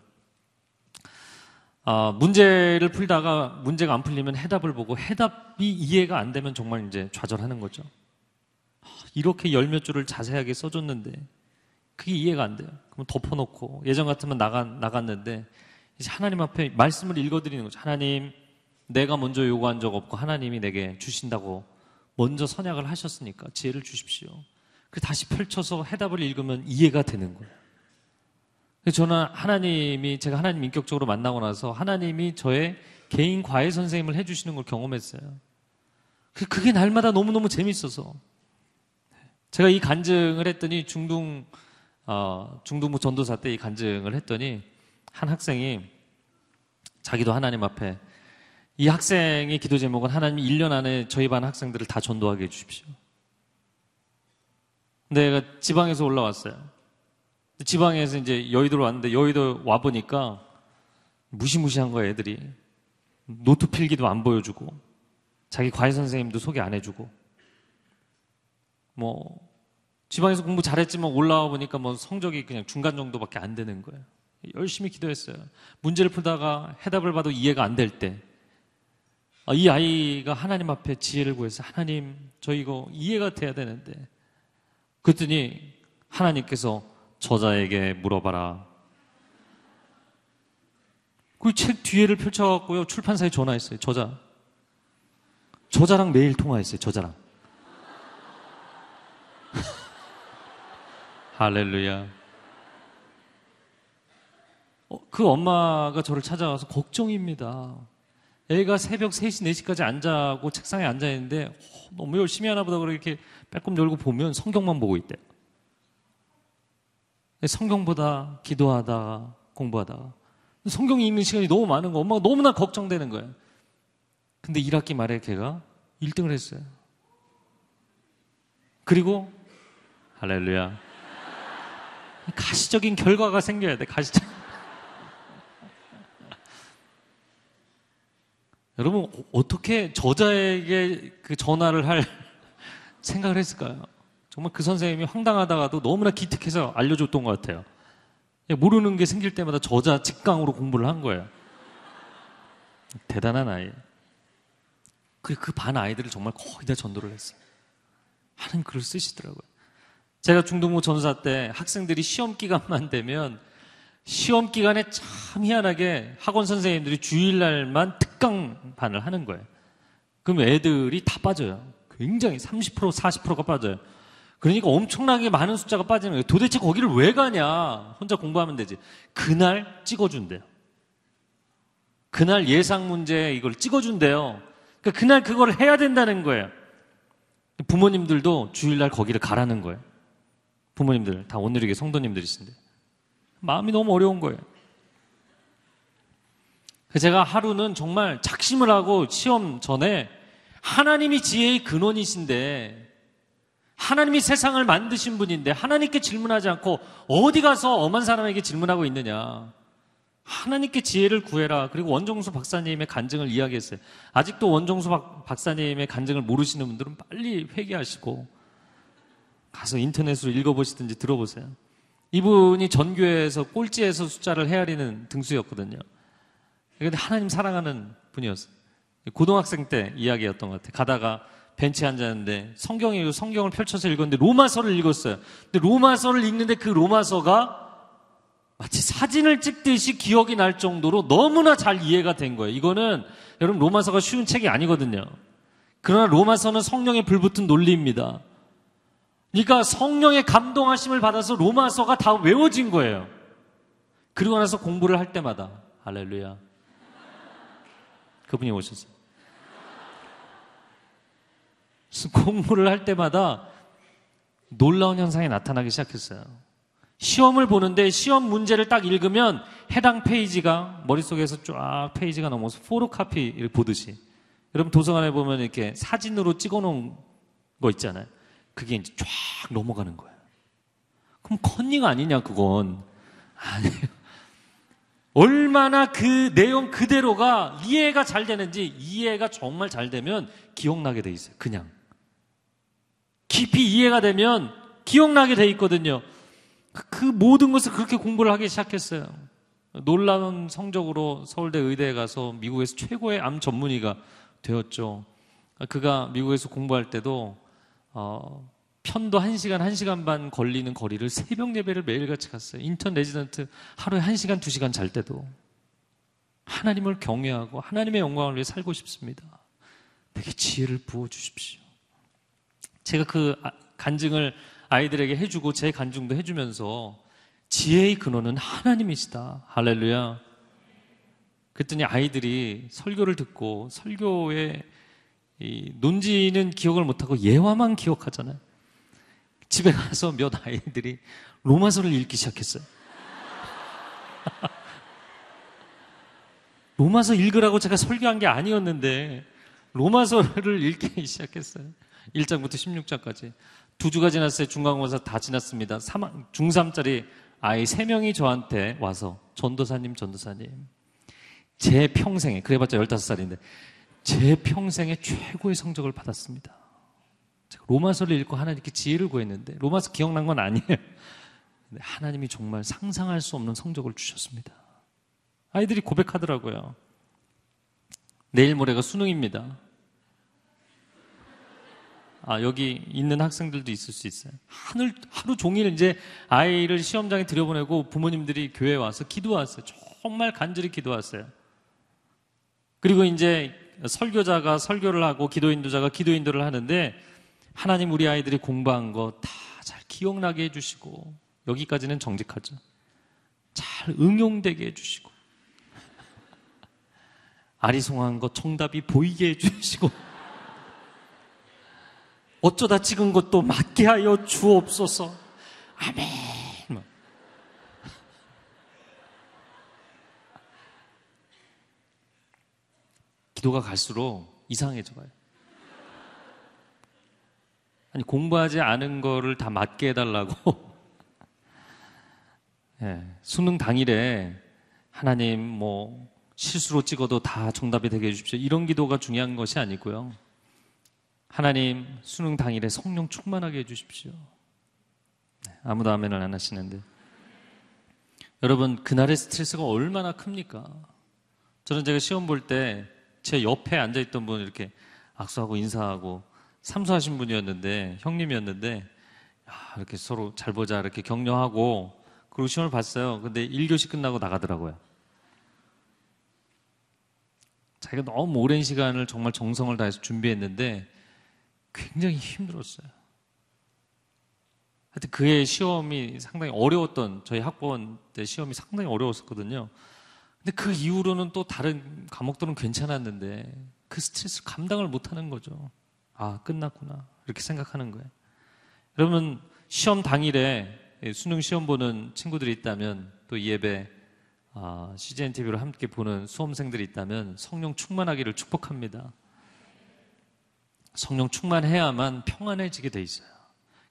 [1.85, 7.59] 아, 문제를 풀다가 문제가 안 풀리면 해답을 보고 해답이 이해가 안 되면 정말 이제 좌절하는
[7.59, 7.83] 거죠.
[8.81, 11.11] 아, 이렇게 열 몇 줄을 자세하게 써줬는데
[11.95, 12.69] 그게 이해가 안 돼요.
[12.91, 15.45] 그럼 덮어놓고 예전 같으면 나가, 나갔는데
[15.99, 17.79] 이제 하나님 앞에 말씀을 읽어드리는 거죠.
[17.79, 18.31] 하나님,
[18.87, 21.63] 내가 먼저 요구한 적 없고 하나님이 내게 주신다고
[22.15, 24.29] 먼저 선약을 하셨으니까 지혜를 주십시오.
[24.89, 27.51] 그 다시 펼쳐서 해답을 읽으면 이해가 되는 거예요.
[28.91, 32.75] 저는 하나님이 제가 하나님 인격적으로 만나고 나서 하나님이 저의
[33.09, 35.21] 개인 과외 선생님을 해주시는 걸 경험했어요.
[36.33, 38.13] 그- 그게 날마다 너무너무 재밌어서.
[39.51, 41.45] 제가 이 간증을 했더니 중동,
[42.05, 44.61] 어, 중동부 전도사 때 이 간증을 했더니
[45.11, 45.81] 한 학생이
[47.01, 47.97] 자기도 하나님 앞에
[48.77, 52.87] 이 학생의 기도 제목은 하나님 1년 안에 저희 반 학생들을 다 전도하게 해주십시오.
[55.07, 56.57] 근데 내가 지방에서 올라왔어요.
[57.63, 60.43] 지방에서 이제 여의도로 왔는데 여의도 와보니까
[61.29, 62.39] 무시무시한 거예요, 애들이.
[63.25, 64.67] 노트 필기도 안 보여주고,
[65.49, 67.09] 자기 과외 선생님도 소개 안 해주고,
[68.95, 69.39] 뭐,
[70.13, 73.99] 지방에서 공부 잘했지만 올라와 보니까 뭐 성적이 그냥 중간 정도밖에 안 되는 거예요.
[74.53, 75.35] 열심히 기도했어요.
[75.81, 78.19] 문제를 풀다가 해답을 봐도 이해가 안 될 때,
[79.47, 84.07] 아, 이 아이가 하나님 앞에 지혜를 구해서 하나님, 저 이거 이해가 돼야 되는데,
[85.01, 85.73] 그랬더니
[86.09, 86.83] 하나님께서
[87.17, 88.67] 저자에게 물어봐라.
[91.39, 94.19] 그 책 뒤에를 펼쳐갖고요, 출판사에 전화했어요, 저자.
[95.71, 97.15] 저자랑 매일 통화했어요, 저자랑.
[101.35, 102.07] 할렐루야.
[104.89, 107.75] 어, 그 엄마가 저를 찾아와서 걱정입니다.
[108.49, 113.17] 애가 새벽 3시, 4시까지 앉아고 책상에 앉아 있는데 어, 너무 열심히 하나 보다 그렇게
[113.49, 115.17] 빼꼼 열고 보면 성경만 보고 있대요.
[117.45, 120.13] 성경보다 기도하다 공부하다
[120.67, 123.33] 성경이 읽는 시간이 너무 많은 거 엄마가 너무나 걱정되는 거예요.
[124.39, 125.61] 근데 1학기 말에 걔가
[126.01, 126.61] 1등을 했어요.
[128.83, 129.31] 그리고
[130.19, 130.82] 할렐루야.
[132.35, 133.85] 가시적인 결과가 생겨야 돼.
[133.85, 134.23] 가시적.
[138.79, 142.03] 여러분 어떻게 저자에게 그 전화를 할
[143.01, 143.83] 생각을 했을까요?
[144.29, 147.63] 정말 그 선생님이 황당하다가도 너무나 기특해서 알려줬던 것 같아요.
[148.57, 151.27] 모르는 게 생길 때마다 저자 직강으로 공부를 한 거예요.
[153.07, 153.71] 대단한 아이.
[155.21, 157.39] 그리고 그반 아이들을 정말 거의 다 전도를 했어요.
[158.35, 159.52] 하는 글을 쓰시더라고요.
[160.23, 163.39] 제가 중동부 전사 때 학생들이 시험 기간만 되면
[164.05, 169.41] 시험 기간에 참 희한하게 학원 선생님들이 주일날만 특강반을 하는 거예요.
[170.23, 171.61] 그럼 애들이 다 빠져요.
[171.97, 173.77] 굉장히 30% 40%가 빠져요.
[174.39, 176.23] 그러니까 엄청나게 많은 숫자가 빠지는 거예요.
[176.23, 177.97] 도대체 거기를 왜 가냐?
[177.99, 178.77] 혼자 공부하면 되지.
[179.13, 180.39] 그날 찍어준대요.
[182.11, 184.41] 그날 예상 문제 이걸 찍어준대요.
[184.79, 186.47] 그러니까 그날 그걸 해야 된다는 거예요.
[187.67, 189.79] 부모님들도 주일날 거기를 가라는 거예요.
[190.75, 192.51] 부모님들 다 오늘이게 성도님들이신데
[193.39, 194.37] 마음이 너무 어려운 거예요.
[196.99, 200.09] 제가 하루는 정말 작심을 하고 시험 전에
[200.61, 202.83] 하나님이 지혜의 근원이신데
[203.75, 209.51] 하나님이 세상을 만드신 분인데 하나님께 질문하지 않고 어디 가서 엄한 사람에게 질문하고 있느냐.
[210.23, 211.69] 하나님께 지혜를 구해라.
[211.69, 213.79] 그리고 원정수 박사님의 간증을 이야기했어요.
[214.13, 218.25] 아직도 원정수 박, 박사님의 간증을 모르시는 분들은 빨리 회개하시고
[219.53, 221.47] 가서 인터넷으로 읽어보시든지 들어보세요.
[222.11, 225.79] 이분이 전교에서 꼴찌에서 숫자를 헤아리는 등수였거든요.
[226.77, 228.51] 근데 하나님 사랑하는 분이었어요.
[229.13, 230.71] 고등학생 때 이야기였던 것 같아요.
[230.73, 231.23] 가다가
[231.55, 235.17] 벤치에 앉았는데 성경이 성경을 펼쳐서 읽었는데 로마서를 읽었어요.
[235.51, 237.59] 근데 로마서를 읽는데 그 로마서가
[238.57, 242.55] 마치 사진을 찍듯이 기억이 날 정도로 너무나 잘 이해가 된 거예요.
[242.55, 243.03] 이거는
[243.41, 245.05] 여러분 로마서가 쉬운 책이 아니거든요.
[245.81, 248.21] 그러나 로마서는 성령의 불붙은 논리입니다.
[249.33, 253.07] 그러니까 성령의 감동하심을 받아서 로마서가 다 외워진 거예요.
[254.13, 255.49] 그리고 나서 공부를 할 때마다
[255.83, 256.37] 할렐루야.
[258.27, 258.93] 그분이 오셨어요.
[262.13, 263.47] 공부를 할 때마다
[264.49, 266.23] 놀라운 현상이 나타나기 시작했어요.
[266.99, 269.41] 시험을 보는데 시험 문제를 딱 읽으면
[269.71, 273.97] 해당 페이지가 머릿속에서 쫙 페이지가 넘어서 포토카피를 보듯이
[274.53, 276.95] 여러분 도서관에 보면 이렇게 사진으로 찍어 놓은
[277.59, 278.05] 거 있잖아요.
[278.53, 279.07] 그게 이제 쫙
[279.49, 280.13] 넘어가는 거예요.
[281.21, 282.83] 그럼 컨닝 아니냐 그건
[283.35, 283.73] 아니에요.
[285.13, 291.35] 얼마나 그 내용 그대로가 이해가 잘 되는지 이해가 정말 잘 되면 기억나게 돼 있어요.
[291.37, 291.69] 그냥
[293.27, 294.51] 깊이 이해가 되면
[294.85, 296.01] 기억나게 돼 있거든요.
[296.71, 299.07] 그 모든 것을 그렇게 공부를 하기 시작했어요.
[299.83, 303.97] 놀라운 성적으로 서울대 의대에 가서 미국에서 최고의 암 전문의가
[304.41, 305.05] 되었죠.
[305.69, 307.37] 그가 미국에서 공부할 때도
[307.93, 308.49] 어,
[308.83, 312.61] 편도 1시간, 1시간 반 걸리는 거리를 새벽 예배를 매일같이 갔어요.
[312.61, 315.25] 인턴 레지던트 하루에 1시간, 2시간 잘 때도.
[316.45, 319.23] 하나님을 경외하고 하나님의 영광을 위해 살고 싶습니다.
[320.13, 321.61] 내게 지혜를 부어 주십시오.
[322.83, 324.33] 제가 그 아, 간증을
[324.69, 326.99] 아이들에게 해주고 제 간증도 해주면서
[327.49, 329.45] 지혜의 근원은 하나님이시다.
[329.47, 330.19] 할렐루야.
[331.53, 334.31] 그랬더니 아이들이 설교를 듣고 설교
[335.43, 338.37] 의 논지는 기억을 못하고 예화만 기억하잖아요.
[339.49, 340.99] 집에 가서 몇 아이들이
[341.43, 342.63] 로마서를 읽기 시작했어요.
[346.77, 349.25] 로마서 읽으라고 제가 설교한 게 아니었는데
[349.73, 351.65] 로마서를 읽기 시작했어요.
[352.15, 353.33] 1장부터 16장까지.
[353.77, 354.47] 두 주가 지났어요.
[354.47, 355.79] 중간고사 다 지났습니다.
[355.79, 357.05] 중3짜리
[357.41, 360.69] 아이 3명이 저한테 와서 전도사님, 전도사님.
[361.57, 363.37] 제 평생에, 그래봤자 15살인데,
[364.03, 366.53] 제 평생에 최고의 성적을 받았습니다.
[367.49, 370.77] 제가 로마서를 읽고 하나님께 지혜를 구했는데, 로마서 기억난 건 아니에요.
[371.79, 374.53] 하나님이 정말 상상할 수 없는 성적을 주셨습니다.
[375.51, 376.75] 아이들이 고백하더라고요.
[378.31, 379.57] 내일 모레가 수능입니다.
[382.25, 384.33] 아, 여기 있는 학생들도 있을 수 있어요.
[384.47, 385.97] 하늘, 하루 종일 이제
[386.29, 389.65] 아이를 시험장에 들여보내고 부모님들이 교회에 와서 기도왔어요.
[390.01, 391.27] 정말 간절히 기도왔어요.
[392.79, 393.53] 그리고 이제
[393.85, 396.93] 설교자가 설교를 하고 기도 인도자가 기도 인도를 하는데
[397.53, 399.29] 하나님 우리 아이들이 공부한 거 다
[399.63, 401.13] 잘 기억나게 해주시고
[401.47, 402.55] 여기까지는 정직하죠.
[403.53, 405.09] 잘 응용되게 해주시고
[407.59, 409.89] 아리송한 거 정답이 보이게 해주시고
[412.41, 415.15] 어쩌다 찍은 것도 맞게 하여 주옵소서.
[415.77, 416.42] 아멘.
[423.43, 425.07] 기도가 갈수록 이상해져 가요.
[427.91, 430.73] 아니, 공부하지 않은 거를 다 맞게 해달라고.
[432.79, 434.33] 네, 수능 당일에
[434.89, 438.39] 하나님 뭐 실수로 찍어도 다 정답이 되게 해주십시오.
[438.39, 440.13] 이런 기도가 중요한 것이 아니고요.
[441.27, 444.11] 하나님 수능 당일에 성령 충만하게 해주십시오.
[445.45, 446.79] 네, 아무도 아멘을 안 하시는데.
[448.41, 450.65] 여러분, 그날의 스트레스가 얼마나 큽니까?
[451.65, 452.87] 저는 제가 시험 볼 때
[453.23, 454.71] 제 옆에 앉아있던 분 이렇게
[455.15, 456.23] 악수하고 인사하고
[456.61, 458.85] 삼수하신 분이었는데, 형님이었는데,
[459.49, 463.21] 야, 이렇게 서로 잘 보자 이렇게 격려하고, 그리고 시험을 봤어요.
[463.21, 464.77] 근데 1교시 끝나고 나가더라고요.
[467.79, 470.87] 자기가 너무 오랜 시간을 정말 정성을 다해서 준비했는데,
[471.73, 472.87] 굉장히 힘들었어요.
[474.91, 479.69] 하여튼 그의 시험이 상당히 어려웠던 저희 학번 때 시험이 상당히 어려웠었거든요.
[480.43, 483.51] 근데 그 이후로는 또 다른 과목들은 괜찮았는데
[483.87, 485.71] 그 스트레스 감당을 못 하는 거죠.
[486.13, 487.07] 아, 끝났구나.
[487.25, 488.05] 이렇게 생각하는 거예요.
[488.99, 490.67] 여러분, 시험 당일에
[491.13, 493.89] 수능 시험 보는 친구들이 있다면 또 이 예배
[494.55, 499.11] 아, CGN TV로 함께 보는 수험생들이 있다면 성령 충만하기를 축복합니다.
[500.93, 503.27] 성령 충만해야만 평안해지게 돼 있어요.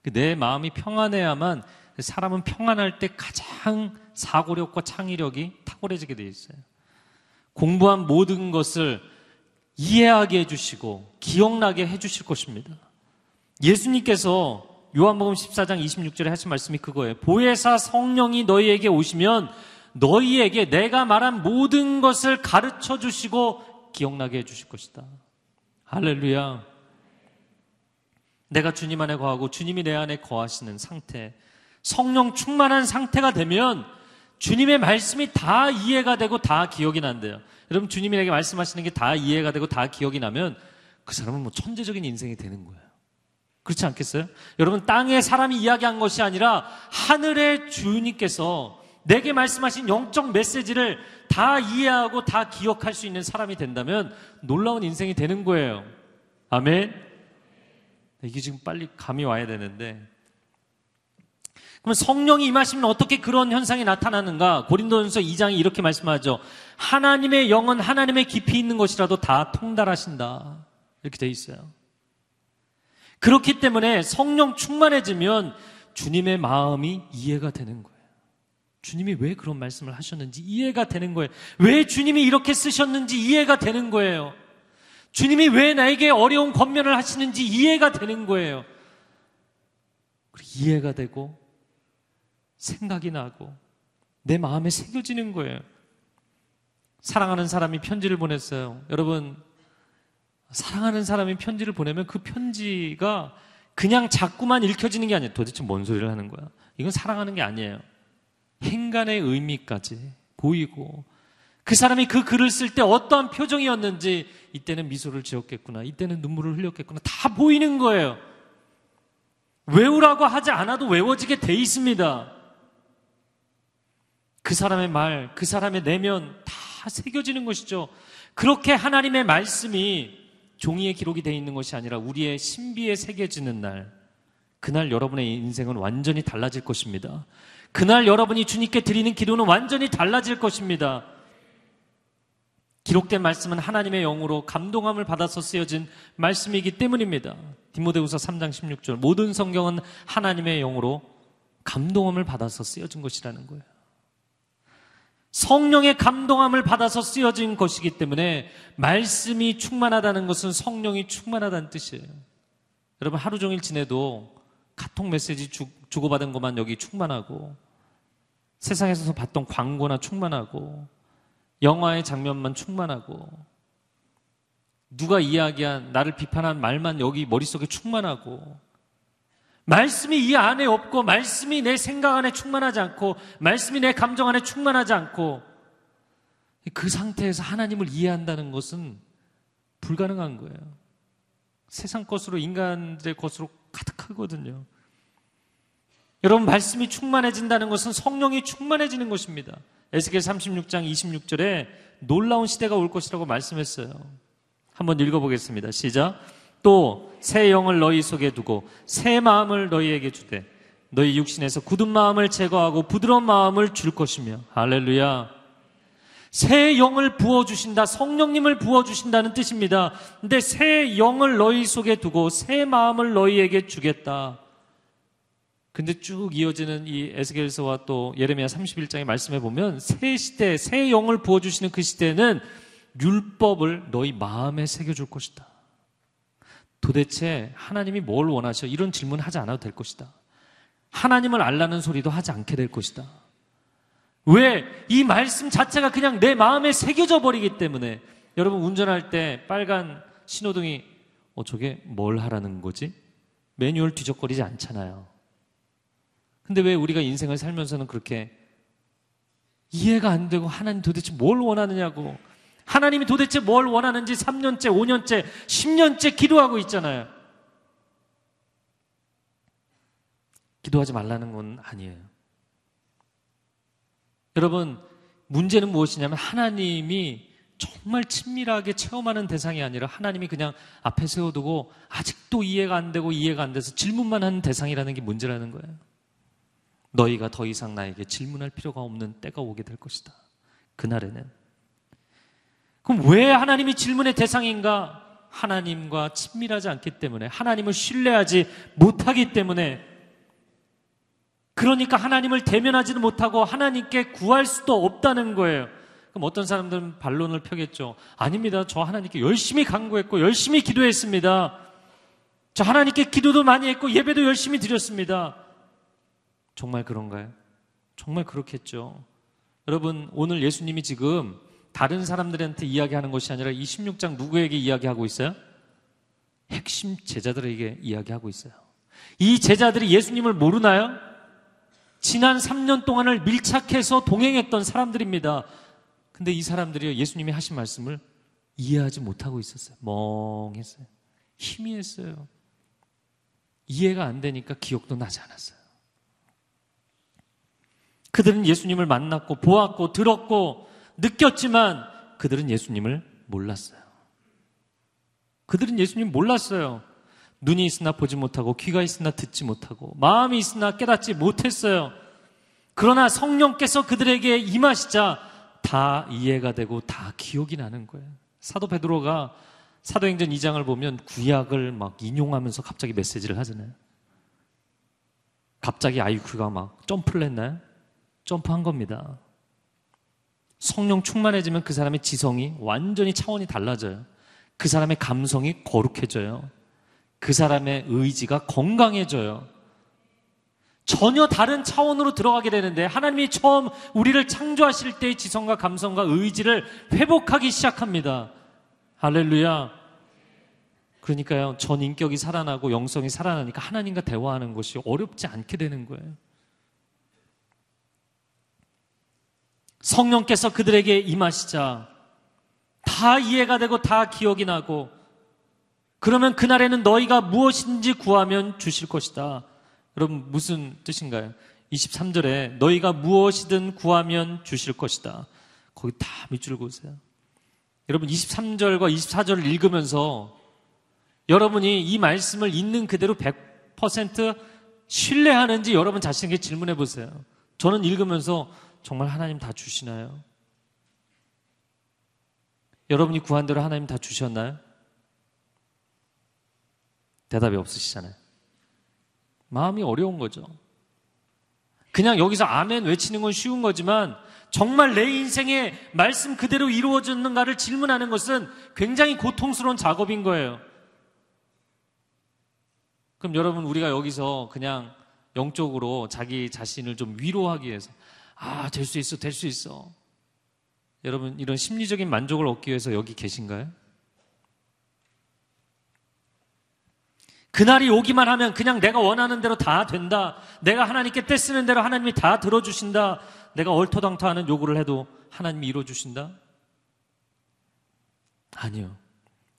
[0.03, 1.63] 그내 마음이 평안해야만
[1.99, 6.57] 사람은 평안할 때 가장 사고력과 창의력이 탁월해지게 돼 있어요.
[7.53, 9.01] 공부한 모든 것을
[9.77, 12.75] 이해하게 해주시고 기억나게 해주실 것입니다.
[13.61, 17.15] 예수님께서 요한복음 14장 26절에 하신 말씀이 그거예요.
[17.15, 19.49] 보혜사 성령이 너희에게 오시면
[19.93, 25.03] 너희에게 내가 말한 모든 것을 가르쳐 주시고 기억나게 해주실 것이다.
[25.85, 26.63] 할렐루야.
[28.49, 31.33] 내가 주님 안에 거하고 주님이 내 안에 거하시는 상태,
[31.83, 33.85] 성령 충만한 상태가 되면
[34.39, 37.39] 주님의 말씀이 다 이해가 되고 다 기억이 난대요.
[37.71, 40.57] 여러분 주님이 내게 말씀하시는 게 다 이해가 되고 다 기억이 나면
[41.05, 42.81] 그 사람은 뭐 천재적인 인생이 되는 거예요.
[43.63, 44.27] 그렇지 않겠어요?
[44.59, 50.97] 여러분 땅에 사람이 이야기한 것이 아니라 하늘의 주님께서 내게 말씀하신 영적 메시지를
[51.29, 55.83] 다 이해하고 다 기억할 수 있는 사람이 된다면 놀라운 인생이 되는 거예요.
[56.49, 56.93] 아멘.
[58.23, 60.01] 이게 지금 빨리 감이 와야 되는데.
[61.83, 64.67] 그러면 성령이 임하시면 어떻게 그런 현상이 나타나는가?
[64.67, 66.39] 고린도전서 2장이 이렇게 말씀하죠.
[66.77, 70.65] 하나님의 영은 하나님의 깊이 있는 것이라도 다 통달하신다.
[71.03, 71.73] 이렇게 돼 있어요.
[73.19, 75.53] 그렇기 때문에 성령 충만해지면
[75.93, 77.99] 주님의 마음이 이해가 되는 거예요.
[78.81, 81.29] 주님이 왜 그런 말씀을 하셨는지 이해가 되는 거예요.
[81.59, 84.33] 왜 주님이 이렇게 쓰셨는지 이해가 되는 거예요.
[85.11, 88.63] 주님이 왜 나에게 어려운 권면을 하시는지 이해가 되는 거예요.
[90.55, 91.42] 이해가 되고
[92.63, 93.53] 생각이 나고
[94.21, 95.59] 내 마음에 새겨지는 거예요.
[97.01, 98.81] 사랑하는 사람이 편지를 보냈어요.
[98.89, 99.35] 여러분,
[100.49, 103.35] 사랑하는 사람이 편지를 보내면 그 편지가
[103.75, 105.33] 그냥 자꾸만 읽혀지는 게 아니에요.
[105.33, 106.47] 도대체 뭔 소리를 하는 거야?
[106.77, 107.79] 이건 사랑하는 게 아니에요.
[108.63, 111.03] 행간의 의미까지 보이고
[111.65, 115.83] 그 사람이 그 글을 쓸 때 어떠한 표정이었는지 이때는 미소를 지었겠구나.
[115.83, 117.01] 이때는 눈물을 흘렸겠구나.
[117.03, 118.17] 다 보이는 거예요.
[119.65, 122.42] 외우라고 하지 않아도 외워지게 돼 있습니다.
[124.43, 127.87] 그 사람의 말, 그 사람의 내면 다 새겨지는 것이죠.
[128.35, 130.19] 그렇게 하나님의 말씀이
[130.57, 133.91] 종이에 기록이 되어 있는 것이 아니라 우리의 신비에 새겨지는 날,
[134.59, 137.25] 그날 여러분의 인생은 완전히 달라질 것입니다.
[137.71, 141.05] 그날 여러분이 주님께 드리는 기도는 완전히 달라질 것입니다.
[142.83, 147.35] 기록된 말씀은 하나님의 영으로 감동함을 받아서 쓰여진 말씀이기 때문입니다.
[147.71, 151.01] 디모데후서 3장 16절 모든 성경은 하나님의 영으로
[151.63, 153.72] 감동함을 받아서 쓰여진 것이라는 거예요.
[155.33, 162.05] 성령의 감동함을 받아서 쓰여진 것이기 때문에 말씀이 충만하다는 것은 성령이 충만하다는 뜻이에요.
[163.01, 164.31] 여러분 하루 종일 지내도
[164.75, 167.55] 카톡 메시지 주, 주고받은 것만 여기 충만하고
[168.59, 170.87] 세상에서 봤던 광고나 충만하고
[171.63, 173.27] 영화의 장면만 충만하고
[174.91, 178.55] 누가 이야기한 나를 비판한 말만 여기 머릿속에 충만하고
[179.65, 184.93] 말씀이 이 안에 없고 말씀이 내 생각 안에 충만하지 않고 말씀이 내 감정 안에 충만하지
[184.93, 185.41] 않고
[186.73, 188.99] 그 상태에서 하나님을 이해한다는 것은
[189.81, 190.57] 불가능한 거예요.
[191.69, 194.63] 세상 것으로 인간들의 것으로 가득하거든요.
[196.23, 199.57] 여러분 말씀이 충만해진다는 것은 성령이 충만해지는 것입니다.
[199.91, 201.67] 에스겔 36장 26절에
[201.99, 203.89] 놀라운 시대가 올 것이라고 말씀했어요.
[204.73, 205.71] 한번 읽어보겠습니다.
[205.71, 206.19] 시작.
[206.63, 210.45] 또 새 영을 너희 속에 두고 새 마음을 너희에게 주되
[210.89, 215.29] 너희 육신에서 굳은 마음을 제거하고 부드러운 마음을 줄 것이며 할렐루야.
[216.31, 217.85] 새 영을 부어 주신다.
[217.85, 219.93] 성령님을 부어 주신다는 뜻입니다.
[220.19, 224.39] 근데 새 영을 너희 속에 두고 새 마음을 너희에게 주겠다.
[225.71, 231.39] 근데 쭉 이어지는 이 에스겔서와 또 예레미야 31장의 말씀에 보면 새 시대, 새 영을 부어
[231.39, 232.41] 주시는 그 시대는
[233.01, 235.52] 율법을 너희 마음에 새겨 줄 것이다.
[236.83, 238.67] 도대체 하나님이 뭘 원하셔?
[238.67, 240.13] 이런 질문 하지 않아도 될 것이다.
[240.91, 243.09] 하나님을 알라는 소리도 하지 않게 될 것이다.
[244.25, 244.65] 왜?
[244.89, 248.01] 이 말씀 자체가 그냥 내 마음에 새겨져 버리기 때문에
[248.35, 250.83] 여러분 운전할 때 빨간 신호등이
[251.35, 252.93] 어 저게 뭘 하라는 거지?
[253.55, 255.07] 매뉴얼 뒤적거리지 않잖아요.
[256.43, 258.29] 근데 왜 우리가 인생을 살면서는 그렇게
[259.71, 262.17] 이해가 안 되고 하나님 도대체 뭘 원하느냐고
[262.65, 267.07] 하나님이 도대체 뭘 원하는지 3년째, 5년째, 10년째 기도하고 있잖아요.
[270.63, 271.97] 기도하지 말라는 건 아니에요.
[274.35, 274.79] 여러분,
[275.27, 282.91] 문제는 무엇이냐면 하나님이 정말 친밀하게 체험하는 대상이 아니라 하나님이 그냥 앞에 세워두고 아직도 이해가 안
[282.91, 285.77] 되고 이해가 안 돼서 질문만 하는 대상이라는 게 문제라는 거예요.
[286.91, 290.13] 너희가 더 이상 나에게 질문할 필요가 없는 때가 오게 될 것이다.
[290.75, 291.42] 그날에는.
[292.83, 294.99] 그럼 왜 하나님이 질문의 대상인가?
[295.29, 299.83] 하나님과 친밀하지 않기 때문에, 하나님을 신뢰하지 못하기 때문에,
[301.55, 305.67] 그러니까 하나님을 대면하지도 못하고 하나님께 구할 수도 없다는 거예요.
[306.11, 307.95] 그럼 어떤 사람들은 반론을 펴겠죠.
[308.15, 308.65] 아닙니다.
[308.67, 311.59] 저 하나님께 열심히 간구했고, 열심히 기도했습니다.
[312.53, 315.35] 저 하나님께 기도도 많이 했고, 예배도 열심히 드렸습니다.
[316.53, 317.31] 정말 그런가요?
[317.95, 319.03] 정말 그렇겠죠.
[319.67, 321.39] 여러분, 오늘 예수님이 지금
[321.73, 325.35] 다른 사람들한테 이야기하는 것이 아니라 이 16장 누구에게 이야기하고 있어요?
[326.51, 328.53] 핵심 제자들에게 이야기하고 있어요.
[329.19, 330.89] 이 제자들이 예수님을 모르나요?
[331.99, 335.45] 지난 3년 동안을 밀착해서 동행했던 사람들입니다.
[336.11, 337.99] 근데 이 사람들이 예수님이 하신 말씀을
[338.55, 339.75] 이해하지 못하고 있었어요.
[339.81, 340.85] 멍했어요.
[341.37, 342.27] 희미했어요.
[343.65, 345.57] 이해가 안 되니까 기억도 나지 않았어요.
[348.11, 351.83] 그들은 예수님을 만났고 보았고 들었고 느꼈지만
[352.17, 353.79] 그들은 예수님을 몰랐어요.
[355.45, 356.81] 그들은 예수님 몰랐어요.
[357.41, 361.91] 눈이 있으나 보지 못하고 귀가 있으나 듣지 못하고 마음이 있으나 깨닫지 못했어요.
[362.73, 365.19] 그러나 성령께서 그들에게 임하시자
[365.61, 368.07] 다 이해가 되고 다 기억이 나는 거예요.
[368.39, 369.33] 사도 베드로가
[369.83, 373.71] 사도행전 2장을 보면 구약을 막 인용하면서 갑자기 메시지를 하잖아요.
[375.59, 377.59] 갑자기 아이큐가 막 점프를 했나요?
[378.25, 379.19] 점프한 겁니다.
[380.63, 384.05] 성령 충만해지면 그 사람의 지성이 완전히 차원이 달라져요.
[384.55, 386.49] 그 사람의 감성이 거룩해져요.
[387.19, 389.45] 그 사람의 의지가 건강해져요.
[390.85, 398.31] 전혀 다른 차원으로 들어가게 되는데 하나님이 처음 우리를 창조하실 때의 지성과 감성과 의지를 회복하기 시작합니다.
[398.95, 399.69] 할렐루야.
[401.01, 406.13] 그러니까요, 전 인격이 살아나고 영성이 살아나니까 하나님과 대화하는 것이 어렵지 않게 되는 거예요.
[409.83, 411.89] 성령께서 그들에게 임하시자
[412.81, 414.89] 다 이해가 되고 다 기억이 나고
[415.99, 419.43] 그러면 그날에는 너희가 무엇인지 구하면 주실 것이다.
[419.95, 421.33] 여러분 무슨 뜻인가요?
[421.71, 425.27] 23절에 너희가 무엇이든 구하면 주실 것이다.
[425.75, 426.93] 거기 다 밑줄 그으세요.
[427.89, 430.37] 여러분 23절과 24절을 읽으면서
[431.29, 434.37] 여러분이 이 말씀을 있는 그대로 100%
[434.87, 437.11] 신뢰하는지 여러분 자신에게 질문해 보세요.
[437.57, 438.49] 저는 읽으면서
[438.83, 440.21] 정말 하나님 다 주시나요?
[442.89, 444.59] 여러분이 구한 대로 하나님 다 주셨나요?
[447.29, 448.13] 대답이 없으시잖아요.
[449.47, 450.45] 마음이 어려운 거죠.
[451.91, 454.17] 그냥 여기서 아멘 외치는 건 쉬운 거지만
[454.49, 460.59] 정말 내 인생의 말씀 그대로 이루어졌는가를 질문하는 것은 굉장히 고통스러운 작업인 거예요.
[463.17, 464.93] 그럼 여러분 우리가 여기서 그냥
[465.35, 467.89] 영적으로 자기 자신을 좀 위로하기 위해서
[468.45, 469.89] 아, 될 수 있어, 될 수 있어.
[471.05, 473.71] 여러분 이런 심리적인 만족을 얻기 위해서 여기 계신가요?
[477.51, 480.37] 그날이 오기만 하면 그냥 내가 원하는 대로 다 된다.
[480.61, 483.21] 내가 하나님께 떼쓰는 대로 하나님이 다 들어주신다.
[483.53, 486.31] 내가 얼토당토하는 요구를 해도 하나님이 이루어주신다?
[488.55, 488.95] 아니요.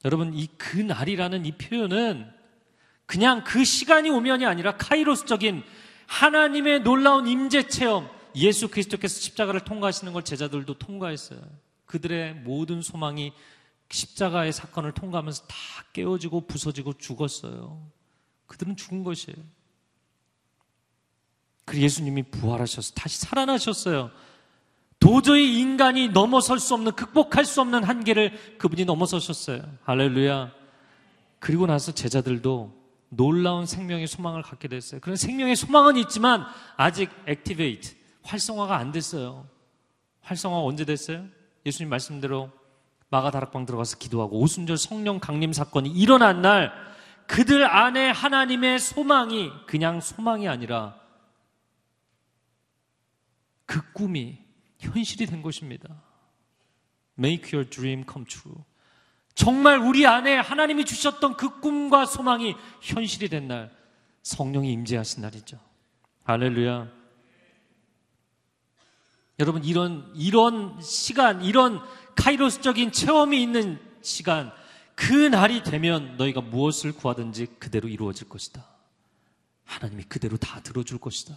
[0.05, 2.30] 여러분, 이 그날이라는 이 표현은
[3.07, 5.62] 그냥 그 시간이 오면이 아니라 카이로스적인
[6.07, 11.41] 하나님의 놀라운 임재 체험, 예수 그리스도께서 십자가를 통과하시는 걸 제자들도 통과했어요.
[11.87, 13.32] 그들의 모든 소망이
[13.91, 15.57] 십자가의 사건을 통과하면서 다
[15.93, 17.87] 깨어지고 부서지고 죽었어요.
[18.47, 19.37] 그들은 죽은 것이에요.
[21.64, 24.11] 그 예수님이 부활하셔서 다시 살아나셨어요.
[24.99, 29.62] 도저히 인간이 넘어설 수 없는, 극복할 수 없는 한계를 그분이 넘어서셨어요.
[29.85, 30.53] 할렐루야.
[31.39, 35.01] 그리고 나서 제자들도 놀라운 생명의 소망을 갖게 됐어요.
[35.01, 37.95] 그런 생명의 소망은 있지만 아직 액티베이트,
[38.25, 39.49] 활성화가 안 됐어요.
[40.22, 41.27] 활성화 언제 됐어요?
[41.64, 42.51] 예수님 말씀대로
[43.11, 46.72] 마가 다락방 들어가서 기도하고 오순절 성령 강림 사건이 일어난 날
[47.27, 50.99] 그들 안에 하나님의 소망이 그냥 소망이 아니라
[53.66, 54.39] 그 꿈이
[54.79, 56.03] 현실이 된 것입니다.
[57.18, 58.57] Make your dream come true.
[59.35, 63.70] 정말 우리 안에 하나님이 주셨던 그 꿈과 소망이 현실이 된 날,
[64.22, 65.59] 성령이 임재하신 날이죠.
[66.25, 67.04] 할렐루야.
[69.39, 71.80] 여러분, 이런, 이런 시간, 이런
[72.16, 74.53] 카이로스적인 체험이 있는 시간,
[74.95, 78.64] 그 날이 되면 너희가 무엇을 구하든지 그대로 이루어질 것이다.
[79.64, 81.35] 하나님이 그대로 다 들어줄 것이다.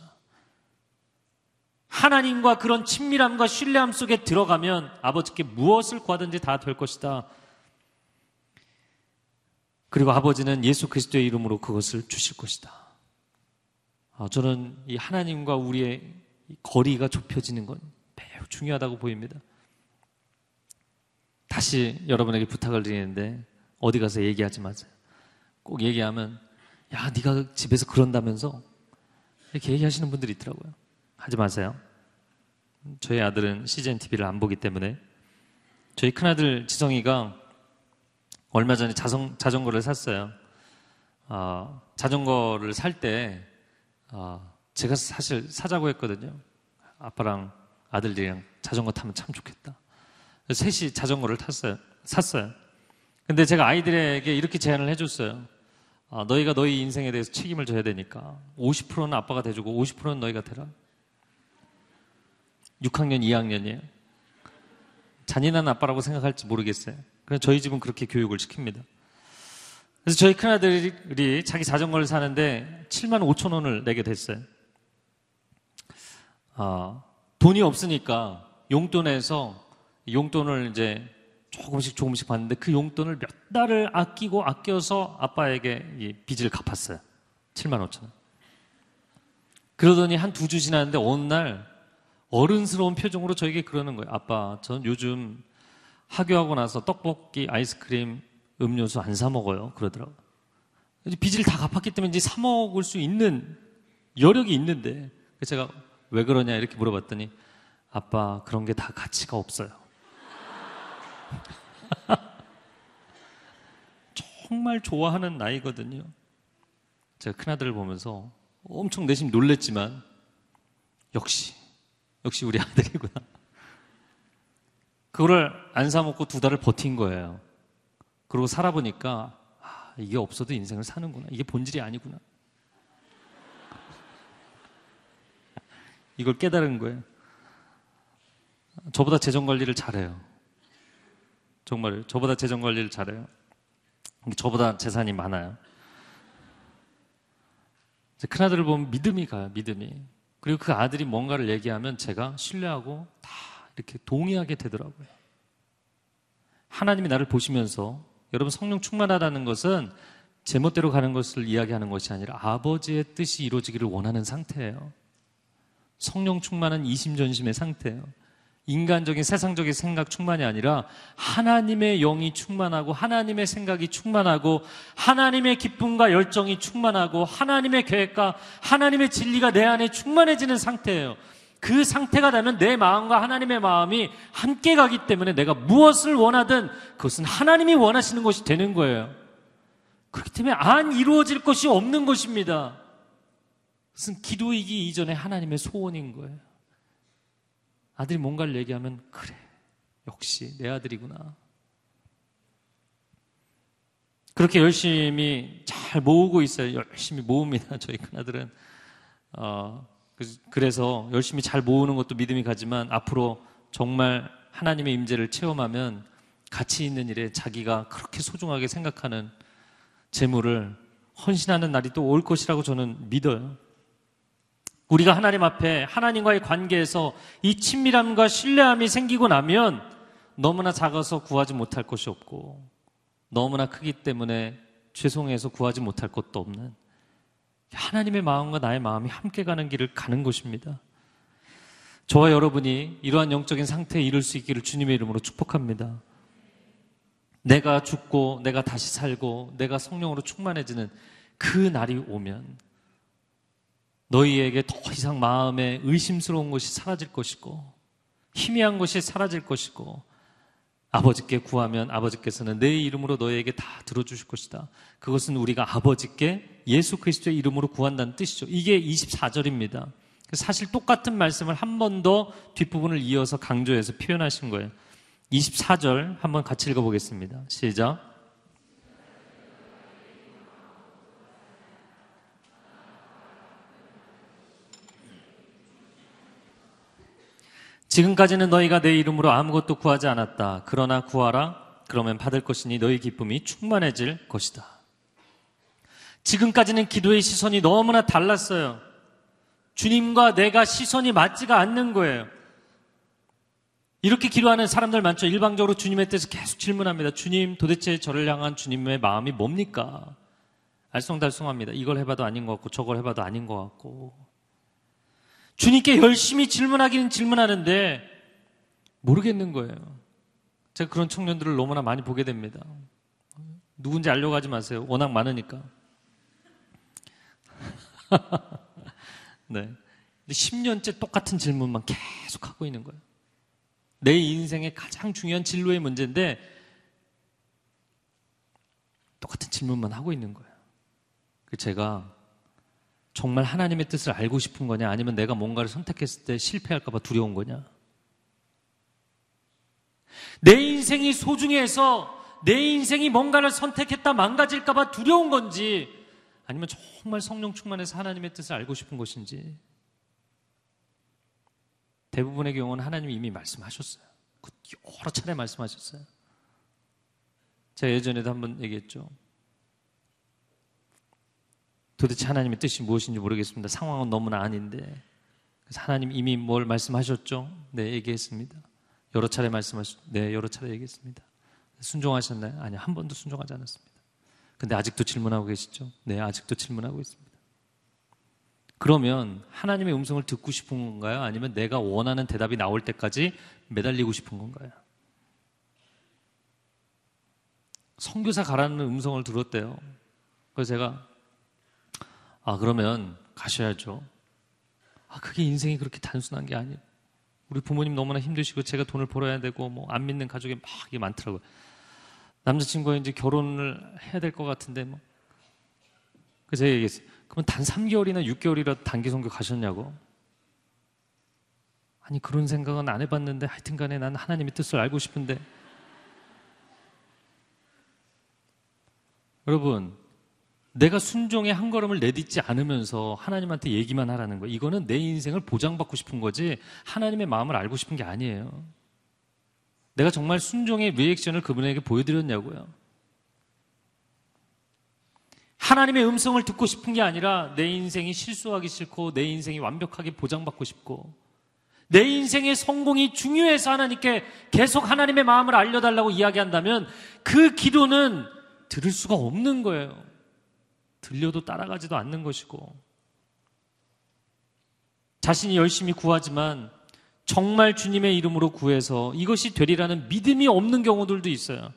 [1.87, 7.27] 하나님과 그런 친밀함과 신뢰함 속에 들어가면 아버지께 무엇을 구하든지 다 될 것이다.
[9.89, 12.71] 그리고 아버지는 예수 그리스도의 이름으로 그것을 주실 것이다.
[14.17, 16.13] 아, 저는 이 하나님과 우리의
[16.63, 17.79] 거리가 좁혀지는 건
[18.15, 19.39] 매우 중요하다고 보입니다.
[21.47, 23.43] 다시 여러분에게 부탁을 드리는데
[23.79, 24.89] 어디 가서 얘기하지 마세요.
[25.63, 26.39] 꼭 얘기하면
[26.93, 28.61] 야 네가 집에서 그런다면서
[29.53, 30.73] 이렇게 얘기하시는 분들이 있더라고요.
[31.15, 31.75] 하지 마세요.
[32.99, 34.97] 저희 아들은 CGN TV를 안 보기 때문에
[35.95, 37.35] 저희 큰아들 지성이가
[38.51, 40.31] 얼마 전에 자성, 자전거를 샀어요.
[41.27, 43.43] 어, 자전거를 살때
[44.11, 46.31] 어, 제가 사실 사자고 했거든요.
[46.99, 47.51] 아빠랑
[47.89, 49.75] 아들들이랑 자전거 타면 참 좋겠다.
[50.51, 51.79] 셋이 자전거를 탔어요.
[52.03, 52.51] 샀어요.
[53.25, 55.43] 근데 제가 아이들에게 이렇게 제안을 해줬어요.
[56.09, 60.67] 어, 너희가 너희 인생에 대해서 책임을 져야 되니까 50%는 아빠가 대주고 50%는 너희가 대라.
[62.83, 63.81] 6학년, 2학년이에요.
[65.25, 66.95] 잔인한 아빠라고 생각할지 모르겠어요.
[67.25, 68.83] 그래서 저희 집은 그렇게 교육을 시킵니다.
[70.03, 74.37] 그래서 저희 큰아들이 자기 자전거를 사는데 7만 5천 원을 내게 됐어요.
[76.57, 77.03] 아,
[77.39, 79.63] 돈이 없으니까 용돈에서
[80.11, 81.07] 용돈을 이제
[81.51, 86.99] 조금씩 조금씩 받는데 그 용돈을 몇 달을 아끼고 아껴서 아빠에게 빚을 갚았어요.
[87.53, 88.11] 7만 5천 원.
[89.75, 91.65] 그러더니 한 두 주 지났는데 어느 날
[92.29, 94.09] 어른스러운 표정으로 저에게 그러는 거예요.
[94.11, 95.43] 아빠, 전 요즘
[96.07, 98.21] 하교하고 나서 떡볶이, 아이스크림,
[98.61, 99.73] 음료수 안 사 먹어요.
[99.75, 100.15] 그러더라고요.
[101.19, 103.57] 빚을 다 갚았기 때문에 이제 사 먹을 수 있는
[104.19, 105.11] 여력이 있는데
[105.45, 105.69] 제가
[106.09, 107.31] 왜 그러냐 이렇게 물어봤더니
[107.91, 109.69] 아빠 그런 게 다 가치가 없어요.
[114.47, 116.03] 정말 좋아하는 나이거든요.
[117.19, 118.31] 제가 큰아들을 보면서
[118.69, 120.03] 엄청 내심 놀랬지만
[121.15, 121.53] 역시
[122.25, 123.13] 역시 우리 아들이구나.
[125.11, 127.39] 그거를 안 사먹고 두 달을 버틴 거예요.
[128.27, 131.27] 그리고 살아보니까 아, 이게 없어도 인생을 사는구나.
[131.31, 132.19] 이게 본질이 아니구나.
[136.17, 137.01] 이걸 깨달은 거예요.
[138.91, 140.19] 저보다 재정 관리를 잘해요.
[141.65, 143.27] 정말 저보다 재정 관리를 잘해요.
[144.35, 145.57] 저보다 재산이 많아요.
[148.29, 149.93] 큰아들을 보면 믿음이 가요, 믿음이.
[150.39, 153.29] 그리고 그 아들이 뭔가를 얘기하면 제가 신뢰하고 다
[153.75, 155.07] 이렇게 동의하게 되더라고요.
[156.69, 158.03] 하나님이 나를 보시면서
[158.33, 159.91] 여러분 성령 충만하다는 것은
[160.43, 164.91] 제멋대로 가는 것을 이야기하는 것이 아니라 아버지의 뜻이 이루어지기를 원하는 상태예요.
[165.97, 168.03] 성령 충만한 이심전심의 상태예요.
[168.69, 170.85] 인간적인 세상적인 생각 충만이 아니라
[171.15, 174.61] 하나님의 영이 충만하고 하나님의 생각이 충만하고
[174.95, 181.15] 하나님의 기쁨과 열정이 충만하고 하나님의 계획과 하나님의 진리가 내 안에 충만해지는 상태예요.
[181.61, 187.73] 그 상태가 되면 내 마음과 하나님의 마음이 함께 가기 때문에 내가 무엇을 원하든 그것은 하나님이
[187.73, 189.09] 원하시는 것이 되는 거예요.
[190.11, 192.75] 그렇기 때문에 안 이루어질 것이 없는 것입니다.
[193.97, 196.37] 그것은 기도이기 이전에 하나님의 소원인 거예요.
[197.95, 199.35] 아들이 뭔가를 얘기하면 그래
[200.07, 201.35] 역시 내 아들이구나.
[204.35, 206.75] 그렇게 열심히 잘 모으고 있어요.
[206.75, 207.79] 열심히 모읍니다.
[207.79, 208.51] 저희 큰아들은
[209.33, 209.87] 어,
[210.51, 216.05] 그래서 열심히 잘 모으는 것도 믿음이 가지만 앞으로 정말 하나님의 임재를 체험하면
[216.51, 219.31] 가치 있는 일에 자기가 그렇게 소중하게 생각하는
[220.11, 220.77] 재물을
[221.25, 223.57] 헌신하는 날이 또 올 것이라고 저는 믿어요.
[224.89, 229.81] 우리가 하나님 앞에 하나님과의 관계에서 이 친밀함과 신뢰함이 생기고 나면
[230.35, 232.63] 너무나 작아서 구하지 못할 것이 없고
[233.29, 234.57] 너무나 크기 때문에
[234.93, 236.73] 죄송해서 구하지 못할 것도 없는
[237.73, 240.79] 하나님의 마음과 나의 마음이 함께 가는 길을 가는 것입니다.
[242.07, 246.01] 저와 여러분이 이러한 영적인 상태에 이룰 수 있기를 주님의 이름으로 축복합니다.
[247.41, 250.89] 내가 죽고 내가 다시 살고 내가 성령으로 충만해지는
[251.37, 252.57] 그 날이 오면
[254.09, 257.63] 너희에게 더 이상 마음에 의심스러운 것이 사라질 것이고
[258.33, 260.01] 희미한 것이 사라질 것이고
[260.91, 264.69] 아버지께 구하면 아버지께서는 내 이름으로 너희에게 다 들어주실 것이다.
[264.99, 268.45] 그것은 우리가 아버지께 예수 그리스도의 이름으로 구한다는 뜻이죠.
[268.49, 269.91] 이게 24절입니다.
[270.33, 274.71] 사실 똑같은 말씀을 한 번 더 뒷부분을 이어서 강조해서 표현하신 거예요.
[275.31, 277.43] 24절 한번 같이 읽어보겠습니다.
[277.49, 277.99] 시작.
[287.97, 290.61] 지금까지는 너희가 내 이름으로 아무것도 구하지 않았다.
[290.67, 291.65] 그러나 구하라.
[291.87, 294.63] 그러면 받을 것이니 너희 기쁨이 충만해질 것이다.
[296.23, 298.79] 지금까지는 기도의 시선이 너무나 달랐어요.
[299.73, 302.27] 주님과 내가 시선이 맞지가 않는 거예요.
[304.03, 305.25] 이렇게 기도하는 사람들 많죠.
[305.25, 307.15] 일방적으로 주님의 뜻을 계속 질문합니다.
[307.15, 310.15] 주님, 도대체 저를 향한 주님의 마음이 뭡니까?
[310.93, 311.71] 알쏭달쏭합니다.
[311.73, 314.26] 이걸 해봐도 아닌 것 같고, 저걸 해봐도 아닌 것 같고.
[315.57, 318.01] 주님께 열심히 질문하기는 질문하는데
[319.01, 319.99] 모르겠는 거예요.
[320.73, 322.63] 제가 그런 청년들을 너무나 많이 보게 됩니다.
[323.75, 324.85] 누군지 알려고 하지 마세요.
[324.87, 325.63] 워낙 많으니까.
[329.47, 329.61] 네.
[329.61, 332.99] 근데 10년째 똑같은 질문만 계속 하고 있는 거예요.
[333.99, 336.39] 내 인생의 가장 중요한 진로의 문제인데
[339.19, 340.47] 똑같은 질문만 하고 있는 거예요.
[341.57, 342.15] 제가
[343.17, 347.67] 정말 하나님의 뜻을 알고 싶은 거냐 아니면 내가 뭔가를 선택했을 때 실패할까봐 두려운 거냐?
[350.39, 352.15] 내 인생이 소중해서
[352.45, 355.89] 내 인생이 뭔가를 선택했다 망가질까봐 두려운 건지
[356.45, 356.67] 아니면
[357.01, 359.57] 정말 성령 충만해서 하나님의 뜻을 알고 싶은 것인지
[362.11, 364.05] 대부분의 경우는 하나님이 이미 말씀하셨어요.
[364.41, 364.51] 그
[364.99, 366.03] 여러 차례 말씀하셨어요.
[367.73, 369.09] 제가 예전에도 한번 얘기했죠.
[371.97, 373.67] 도대체 하나님의 뜻이 무엇인지 모르겠습니다.
[373.67, 374.77] 상황은 너무나 아닌데.
[375.63, 377.49] 그래서 하나님 이미 뭘 말씀하셨죠?
[377.71, 378.55] 네, 얘기했습니다.
[379.15, 381.23] 여러 차례 말씀하셨, 네, 여러 차례 얘기했습니다.
[381.79, 382.61] 순종하셨나요?
[382.61, 383.93] 아니요, 한 번도 순종하지 않았습니다.
[384.57, 385.91] 근데 아직도 질문하고 계시죠?
[386.03, 387.27] 네, 아직도 질문하고 있습니다.
[388.79, 391.21] 그러면 하나님의 음성을 듣고 싶은 건가요?
[391.21, 393.33] 아니면 내가 원하는 대답이 나올 때까지
[393.69, 394.71] 매달리고 싶은 건가요?
[397.97, 399.77] 성교사 가라는 음성을 들었대요.
[400.53, 401.07] 그래서 제가
[402.47, 404.01] 아, 그러면 가셔야죠.
[405.09, 406.77] 아, 그게 인생이 그렇게 단순한 게 아니에요.
[407.49, 411.41] 우리 부모님 너무나 힘드시고 제가 돈을 벌어야 되고 뭐 안 믿는 가족이 막 이게 많더라고요.
[412.45, 414.97] 남자친구가 이제 결혼을 해야 될 것 같은데 뭐.
[416.45, 417.05] 그래서 제가 얘기했어요.
[417.27, 419.93] 그러면 단 3개월이나 6개월이라도 단기 선교 가셨냐고.
[421.99, 425.37] 아니 그런 생각은 안 해봤는데 하여튼 간에 난 하나님의 뜻을 알고 싶은데
[429.47, 429.97] 여러분,
[430.77, 434.45] 내가 순종의 한 걸음을 내딛지 않으면서 하나님한테 얘기만 하라는 거.
[434.45, 438.63] 이거는 내 인생을 보장받고 싶은 거지 하나님의 마음을 알고 싶은 게 아니에요.
[439.95, 442.67] 내가 정말 순종의 리액션을 그분에게 보여드렸냐고요.
[445.57, 451.11] 하나님의 음성을 듣고 싶은 게 아니라 내 인생이 실수하기 싫고 내 인생이 완벽하게 보장받고 싶고
[451.87, 456.87] 내 인생의 성공이 중요해서 하나님께 계속 하나님의 마음을 알려달라고 이야기한다면
[457.23, 458.25] 그 기도는
[458.69, 460.06] 들을 수가 없는 거예요.
[461.01, 462.75] 들려도 따라가지도 않는 것이고
[465.21, 466.71] 자신이 열심히 구하지만
[467.25, 471.73] 정말 주님의 이름으로 구해서 이것이 되리라는 믿음이 없는 경우들도 있어요.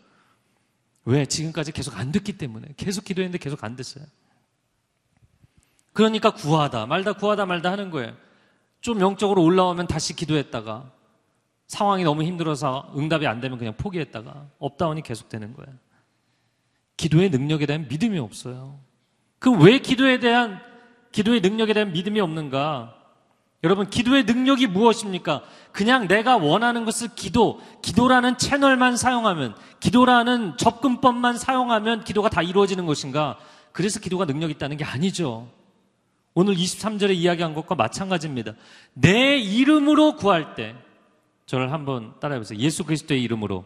[1.04, 1.26] 왜?
[1.26, 2.68] 지금까지 계속 안 됐기 때문에.
[2.76, 4.04] 계속 기도했는데 계속 안 됐어요.
[5.92, 8.16] 그러니까 구하다, 말다, 구하다, 말다 하는 거예요.
[8.80, 10.92] 좀 영적으로 올라오면 다시 기도했다가
[11.66, 15.76] 상황이 너무 힘들어서 응답이 안 되면 그냥 포기했다가 up down이 계속되는 거예요.
[16.96, 18.78] 기도의 능력에 대한 믿음이 없어요.
[19.40, 20.60] 그럼 왜 기도에 대한
[21.10, 22.94] 기도의 능력에 대한 믿음이 없는가?
[23.64, 25.42] 여러분, 기도의 능력이 무엇입니까?
[25.72, 33.38] 그냥 내가 원하는 것을 기도, 기도라는 채널만 사용하면, 기도라는 접근법만 사용하면 기도가 다 이루어지는 것인가?
[33.72, 35.50] 그래서 기도가 능력 있다는 게 아니죠.
[36.32, 38.54] 오늘 23절에 이야기한 것과 마찬가지입니다.
[38.94, 40.74] 내 이름으로 구할 때,
[41.44, 42.58] 저를 한번 따라해보세요.
[42.60, 43.64] 예수 그리스도의 이름으로.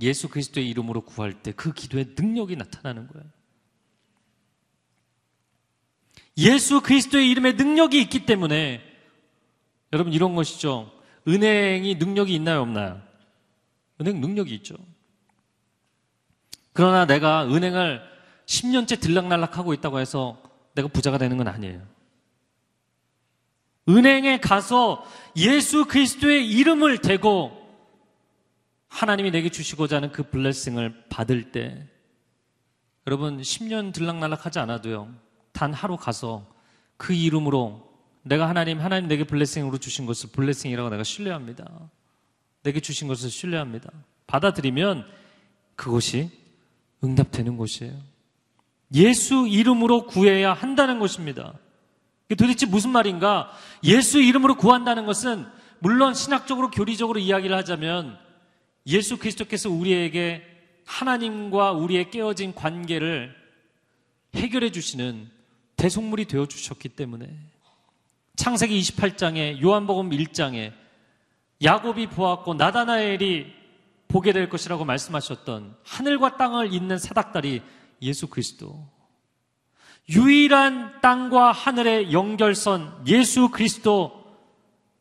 [0.00, 3.26] 예수 그리스도의 이름으로 구할 때 그 기도의 능력이 나타나는 거예요.
[6.38, 8.80] 예수 그리스도의 이름에 능력이 있기 때문에
[9.92, 10.90] 여러분 이런 것이죠.
[11.26, 13.02] 은행이 능력이 있나요, 없나요?
[14.00, 14.76] 은행 능력이 있죠.
[16.72, 18.00] 그러나 내가 은행을
[18.46, 20.40] 10년째 들락날락하고 있다고 해서
[20.74, 21.82] 내가 부자가 되는 건 아니에요.
[23.88, 25.04] 은행에 가서
[25.36, 27.56] 예수 그리스도의 이름을 대고
[28.88, 31.86] 하나님이 내게 주시고자 하는 그 블레싱을 받을 때
[33.06, 35.12] 여러분 10년 들락날락 하지 않아도요.
[35.58, 36.46] 단 하루 가서
[36.96, 37.84] 그 이름으로
[38.22, 41.64] 내가 하나님, 하나님 내게 블레싱으로 주신 것을 블레싱이라고 내가 신뢰합니다.
[42.62, 43.90] 내게 주신 것을 신뢰합니다.
[44.28, 45.04] 받아들이면
[45.74, 46.30] 그것이
[47.02, 47.92] 응답되는 것이에요.
[48.94, 51.54] 예수 이름으로 구해야 한다는 것입니다.
[52.28, 53.50] 도대체 무슨 말인가?
[53.82, 55.44] 예수 이름으로 구한다는 것은
[55.80, 58.16] 물론 신학적으로 교리적으로 이야기를 하자면
[58.86, 60.40] 예수 그리스도께서 우리에게
[60.86, 63.34] 하나님과 우리의 깨어진 관계를
[64.36, 65.36] 해결해 주시는
[65.78, 67.30] 대속물이 되어 주셨기 때문에.
[68.36, 70.72] 창세기 28장에 요한복음 1장에
[71.62, 73.54] 야곱이 보았고 나다나엘이
[74.08, 77.62] 보게 될 것이라고 말씀하셨던 하늘과 땅을 잇는 사닥다리
[78.02, 78.86] 예수 그리스도.
[80.10, 84.18] 유일한 땅과 하늘의 연결선 예수 그리스도.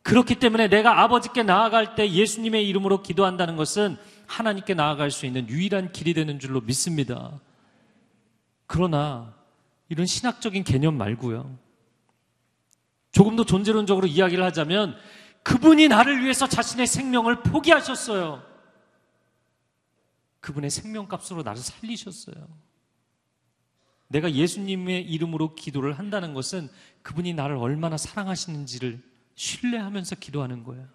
[0.03, 3.97] 그렇기 때문에 내가 아버지께 나아갈 때 예수님의 이름으로 기도한다는 것은
[4.27, 7.39] 하나님께 나아갈 수 있는 유일한 길이 되는 줄로 믿습니다.
[8.67, 9.36] 그러나
[9.89, 11.57] 이런 신학적인 개념 말고요.
[13.11, 14.97] 조금 더 존재론적으로 이야기를 하자면
[15.43, 18.43] 그분이 나를 위해서 자신의 생명을 포기하셨어요.
[20.39, 22.35] 그분의 생명값으로 나를 살리셨어요.
[24.09, 26.69] 내가 예수님의 이름으로 기도를 한다는 것은
[27.01, 29.01] 그분이 나를 얼마나 사랑하시는지를
[29.35, 30.87] 신뢰하면서 기도하는 거예요.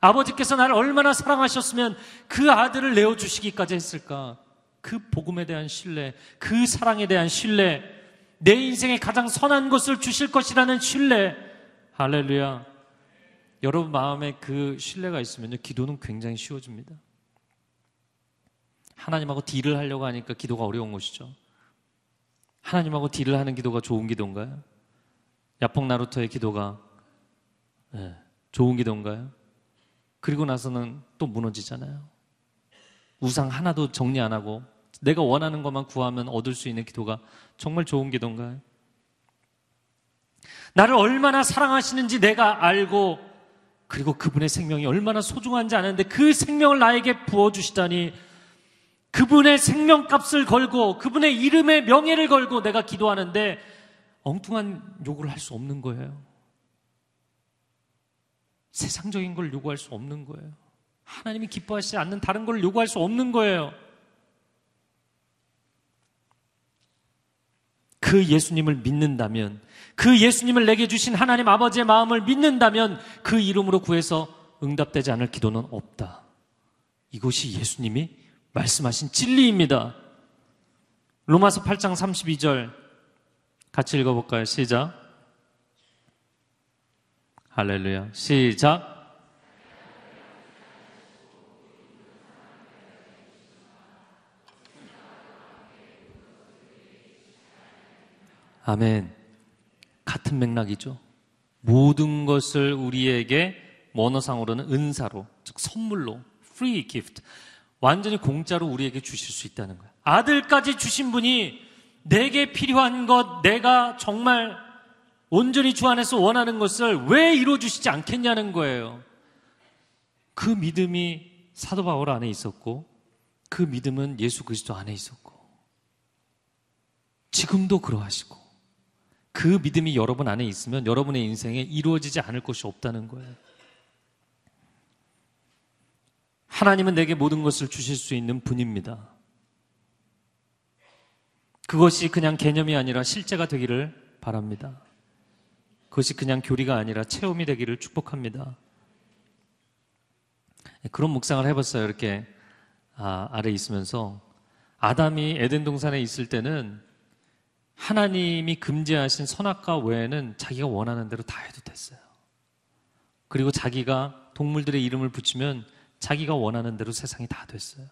[0.00, 1.96] 아버지께서 나를 얼마나 사랑하셨으면
[2.28, 4.38] 그 아들을 내어주시기까지 했을까?
[4.80, 7.82] 그 복음에 대한 신뢰, 그 사랑에 대한 신뢰,
[8.38, 11.36] 내 인생에 가장 선한 것을 주실 것이라는 신뢰.
[11.92, 12.64] 할렐루야.
[13.64, 16.94] 여러분 마음에 그 신뢰가 있으면요, 기도는 굉장히 쉬워집니다.
[18.94, 21.32] 하나님하고 딜을 하려고 하니까 기도가 어려운 것이죠.
[22.62, 24.62] 하나님하고 딜을 하는 기도가 좋은 기도인가요?
[25.62, 26.80] 야폭 나루터의 기도가
[27.90, 28.14] 네,
[28.52, 29.30] 좋은 기도인가요?
[30.20, 32.08] 그리고 나서는 또 무너지잖아요.
[33.20, 34.62] 우상 하나도 정리 안 하고
[35.00, 37.20] 내가 원하는 것만 구하면 얻을 수 있는 기도가
[37.56, 38.60] 정말 좋은 기도인가요?
[40.74, 43.18] 나를 얼마나 사랑하시는지 내가 알고
[43.86, 48.12] 그리고 그분의 생명이 얼마나 소중한지 아는데 그 생명을 나에게 부어주시다니
[49.10, 53.58] 그분의 생명값을 걸고 그분의 이름의 명예를 걸고 내가 기도하는데
[54.22, 56.22] 엉뚱한 요구를 할 수 없는 거예요.
[58.72, 60.52] 세상적인 걸 요구할 수 없는 거예요.
[61.08, 63.72] 하나님이 기뻐하시지 않는 다른 걸 요구할 수 없는 거예요.
[67.98, 69.60] 그 예수님을 믿는다면,
[69.94, 74.28] 그 예수님을 내게 주신 하나님 아버지의 마음을 믿는다면 그 이름으로 구해서
[74.62, 76.22] 응답되지 않을 기도는 없다.
[77.10, 78.10] 이것이 예수님이
[78.52, 79.94] 말씀하신 진리입니다.
[81.26, 82.72] 로마서 8장 32절
[83.72, 84.44] 같이 읽어볼까요?
[84.44, 84.94] 시작.
[87.48, 88.10] 할렐루야.
[88.12, 88.97] 시작.
[98.68, 99.10] 아멘.
[100.04, 100.98] 같은 맥락이죠.
[101.62, 103.56] 모든 것을 우리에게
[103.94, 107.22] 원어상으로는 은사로, 즉 선물로, free gift.
[107.80, 109.90] 완전히 공짜로 우리에게 주실 수 있다는 거예요.
[110.02, 111.58] 아들까지 주신 분이
[112.02, 114.54] 내게 필요한 것, 내가 정말
[115.30, 119.02] 온전히 주 안에서 원하는 것을 왜 이루어주시지 않겠냐는 거예요.
[120.34, 121.22] 그 믿음이
[121.54, 122.86] 사도 바울 안에 있었고,
[123.48, 125.32] 그 믿음은 예수 그리스도 안에 있었고,
[127.30, 128.37] 지금도 그러하시고,
[129.38, 133.36] 그 믿음이 여러분 안에 있으면 여러분의 인생에 이루어지지 않을 것이 없다는 거예요.
[136.48, 139.08] 하나님은 내게 모든 것을 주실 수 있는 분입니다.
[141.68, 144.82] 그것이 그냥 개념이 아니라 실제가 되기를 바랍니다.
[145.88, 148.56] 그것이 그냥 교리가 아니라 체험이 되기를 축복합니다.
[150.90, 151.84] 그런 묵상을 해봤어요.
[151.84, 152.26] 이렇게
[152.96, 154.20] 아, 아래 있으면서
[154.78, 156.87] 아담이 에덴 동산에 있을 때는
[157.78, 161.98] 하나님이 금지하신 선악과 외에는 자기가 원하는 대로 다 해도 됐어요.
[163.28, 165.64] 그리고 자기가 동물들의 이름을 붙이면
[166.00, 167.86] 자기가 원하는 대로 세상이 다 됐어요.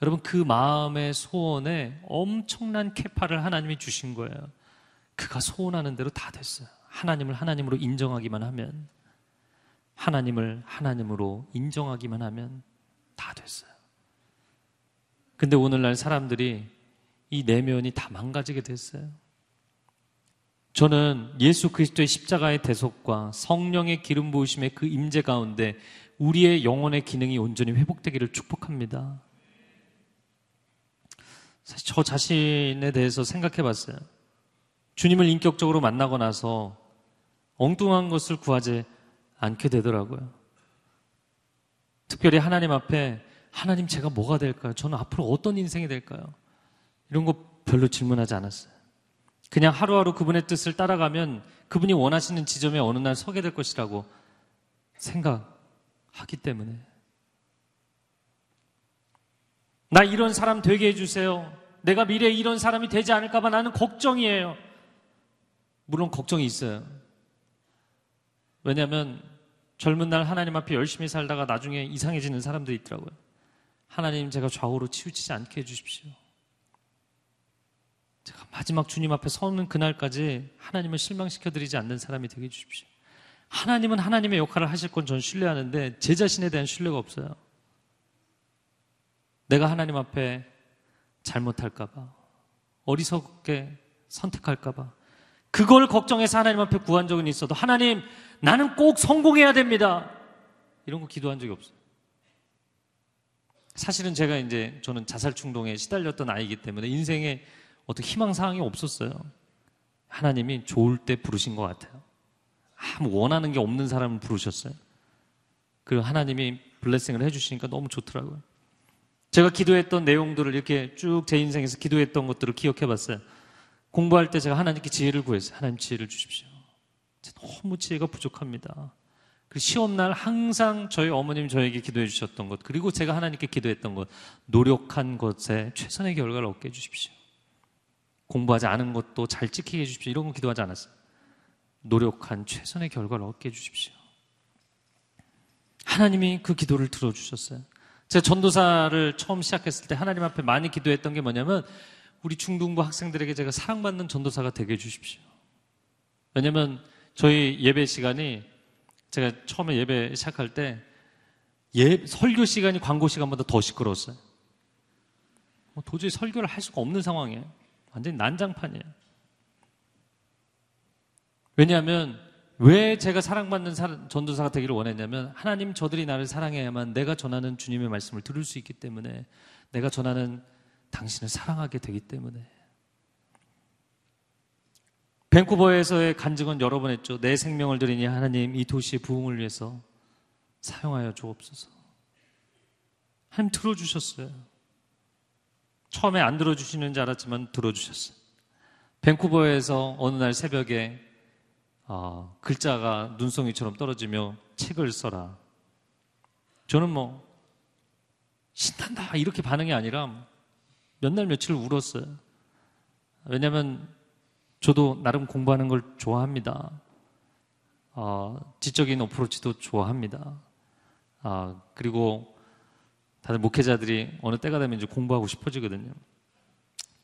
[0.00, 4.50] 여러분 그 마음의 소원에 엄청난 캐파를 하나님이 주신 거예요.
[5.16, 6.68] 그가 소원하는 대로 다 됐어요.
[6.86, 8.88] 하나님을 하나님으로 인정하기만 하면
[9.96, 12.62] 하나님을 하나님으로 인정하기만 하면
[13.16, 13.70] 다 됐어요.
[15.36, 16.81] 근데 오늘날 사람들이
[17.32, 19.08] 이 내면이 다 망가지게 됐어요.
[20.74, 25.78] 저는 예수 그리스도의 십자가의 대속과 성령의 기름 부으심의 그 임재 가운데
[26.18, 29.22] 우리의 영혼의 기능이 온전히 회복되기를 축복합니다.
[31.64, 33.96] 사실 저 자신에 대해서 생각해 봤어요.
[34.96, 36.76] 주님을 인격적으로 만나고 나서
[37.56, 38.84] 엉뚱한 것을 구하지
[39.38, 40.30] 않게 되더라고요.
[42.08, 44.74] 특별히 하나님 앞에 하나님 제가 뭐가 될까요?
[44.74, 46.34] 저는 앞으로 어떤 인생이 될까요?
[47.12, 47.34] 이런 거
[47.66, 48.72] 별로 질문하지 않았어요.
[49.50, 54.06] 그냥 하루하루 그분의 뜻을 따라가면 그분이 원하시는 지점에 어느 날 서게 될 것이라고
[54.94, 56.80] 생각하기 때문에
[59.90, 61.54] 나 이런 사람 되게 해주세요.
[61.82, 64.56] 내가 미래에 이런 사람이 되지 않을까봐 나는 걱정이에요.
[65.84, 66.82] 물론 걱정이 있어요.
[68.64, 69.22] 왜냐하면
[69.76, 73.10] 젊은 날 하나님 앞에 열심히 살다가 나중에 이상해지는 사람들이 있더라고요.
[73.86, 76.21] 하나님 제가 좌우로 치우치지 않게 해주십시오.
[78.24, 82.86] 제가 마지막 주님 앞에 서는 그날까지 하나님을 실망시켜드리지 않는 사람이 되게 해주십시오.
[83.48, 87.34] 하나님은 하나님의 역할을 하실 건 전 신뢰하는데 제 자신에 대한 신뢰가 없어요.
[89.48, 90.46] 내가 하나님 앞에
[91.22, 92.14] 잘못할까봐,
[92.84, 94.92] 어리석게 선택할까봐,
[95.50, 98.02] 그걸 걱정해서 하나님 앞에 구한 적은 있어도 하나님,
[98.40, 100.10] 나는 꼭 성공해야 됩니다.
[100.86, 101.74] 이런 거 기도한 적이 없어요.
[103.74, 107.42] 사실은 제가 이제 저는 자살 충동에 시달렸던 아이기 때문에 인생에
[107.86, 109.12] 어떤 희망 사항이 없었어요.
[110.08, 112.02] 하나님이 좋을 때 부르신 것 같아요.
[112.76, 114.74] 아무 원하는 게 없는 사람을 부르셨어요.
[115.84, 118.42] 그리고 하나님이 블레싱을 해주시니까 너무 좋더라고요.
[119.30, 123.18] 제가 기도했던 내용들을 이렇게 쭉 제 인생에서 기도했던 것들을 기억해 봤어요.
[123.90, 125.56] 공부할 때 제가 하나님께 지혜를 구했어요.
[125.56, 126.46] 하나님 지혜를 주십시오.
[127.40, 128.92] 너무 지혜가 부족합니다.
[129.48, 134.08] 그 시험날 항상 저희 어머님 저에게 기도해 주셨던 것, 그리고 제가 하나님께 기도했던 것,
[134.46, 137.12] 노력한 것에 최선의 결과를 얻게 해주십시오.
[138.32, 140.10] 공부하지 않은 것도 잘 지키게 해주십시오.
[140.10, 140.92] 이런 거 기도하지 않았어요.
[141.82, 143.92] 노력한 최선의 결과를 얻게 해주십시오.
[145.84, 147.60] 하나님이 그 기도를 들어주셨어요.
[148.08, 151.62] 제가 전도사를 처음 시작했을 때 하나님 앞에 많이 기도했던 게 뭐냐면
[152.22, 155.20] 우리 중등부 학생들에게 제가 사랑받는 전도사가 되게 해주십시오.
[156.34, 156.82] 왜냐면
[157.14, 158.42] 저희 예배 시간이
[159.10, 160.80] 제가 처음에 예배 시작할 때
[161.74, 164.16] 예, 설교 시간이 광고 시간보다 더 시끄러웠어요.
[165.74, 167.61] 뭐 도저히 설교를 할 수가 없는 상황이에요.
[167.92, 168.82] 완전히 난장판이에요.
[171.56, 172.18] 왜냐하면
[172.58, 173.74] 왜 제가 사랑받는
[174.08, 179.26] 전도사가 되기를 원했냐면 하나님 저들이 나를 사랑해야만 내가 전하는 주님의 말씀을 들을 수 있기 때문에
[179.72, 180.42] 내가 전하는
[180.90, 182.46] 당신을 사랑하게 되기 때문에
[185.30, 187.18] 밴쿠버에서의 간증은 여러 번 했죠.
[187.18, 189.80] 내 생명을 드리니 하나님 이 도시의 부흥을 위해서
[190.60, 191.70] 사용하여 주옵소서.
[193.30, 194.30] 하나님 들어주셨어요.
[195.92, 198.16] 처음에 안 들어주시는 줄 알았지만 들어주셨어요.
[199.02, 200.98] 밴쿠버에서 어느 날 새벽에
[201.84, 205.36] 어, 글자가 눈송이처럼 떨어지며 책을 써라.
[206.66, 207.22] 저는 뭐
[208.54, 210.26] 신난다 이렇게 반응이 아니라
[211.00, 212.04] 몇 날 며칠 울었어요.
[213.26, 213.86] 왜냐하면
[214.60, 216.70] 저도 나름 공부하는 걸 좋아합니다.
[217.92, 220.40] 어, 지적인 어프로치도 좋아합니다.
[221.22, 222.31] 어, 그리고
[223.22, 225.92] 다들 목회자들이 어느 때가 되면 이제 공부하고 싶어지거든요.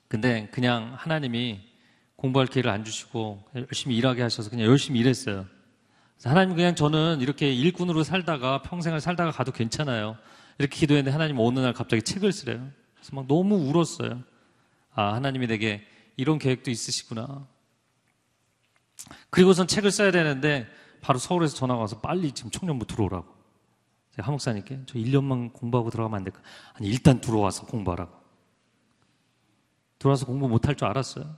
[0.09, 1.61] 근데 그냥 하나님이
[2.16, 5.47] 공부할 기회를 안 주시고 열심히 일하게 하셔서 그냥 열심히 일했어요.
[6.16, 10.16] 그래서 하나님 그냥 저는 이렇게 일꾼으로 살다가 평생을 살다가 가도 괜찮아요.
[10.59, 12.69] 이렇게 기도했는데 하나님 어느 날 갑자기 책을 쓰래요.
[12.97, 14.25] 그래서 막 너무 울었어요.
[14.95, 17.47] 아, 하나님이 내게 이런 계획도 있으시구나.
[19.31, 20.66] 그리고선 책을 써야 되는데
[21.01, 23.38] 바로 서울에서 전화가 와서 빨리 지금 청년부 들어오라고.
[24.19, 26.41] 제가 하목사님께 저 1년만 공부하고 들어가면 안 될까?
[26.75, 28.12] 아니, 일단 들어와서 공부하라고.
[29.99, 31.37] 들어와서 공부 못할 줄 알았어요.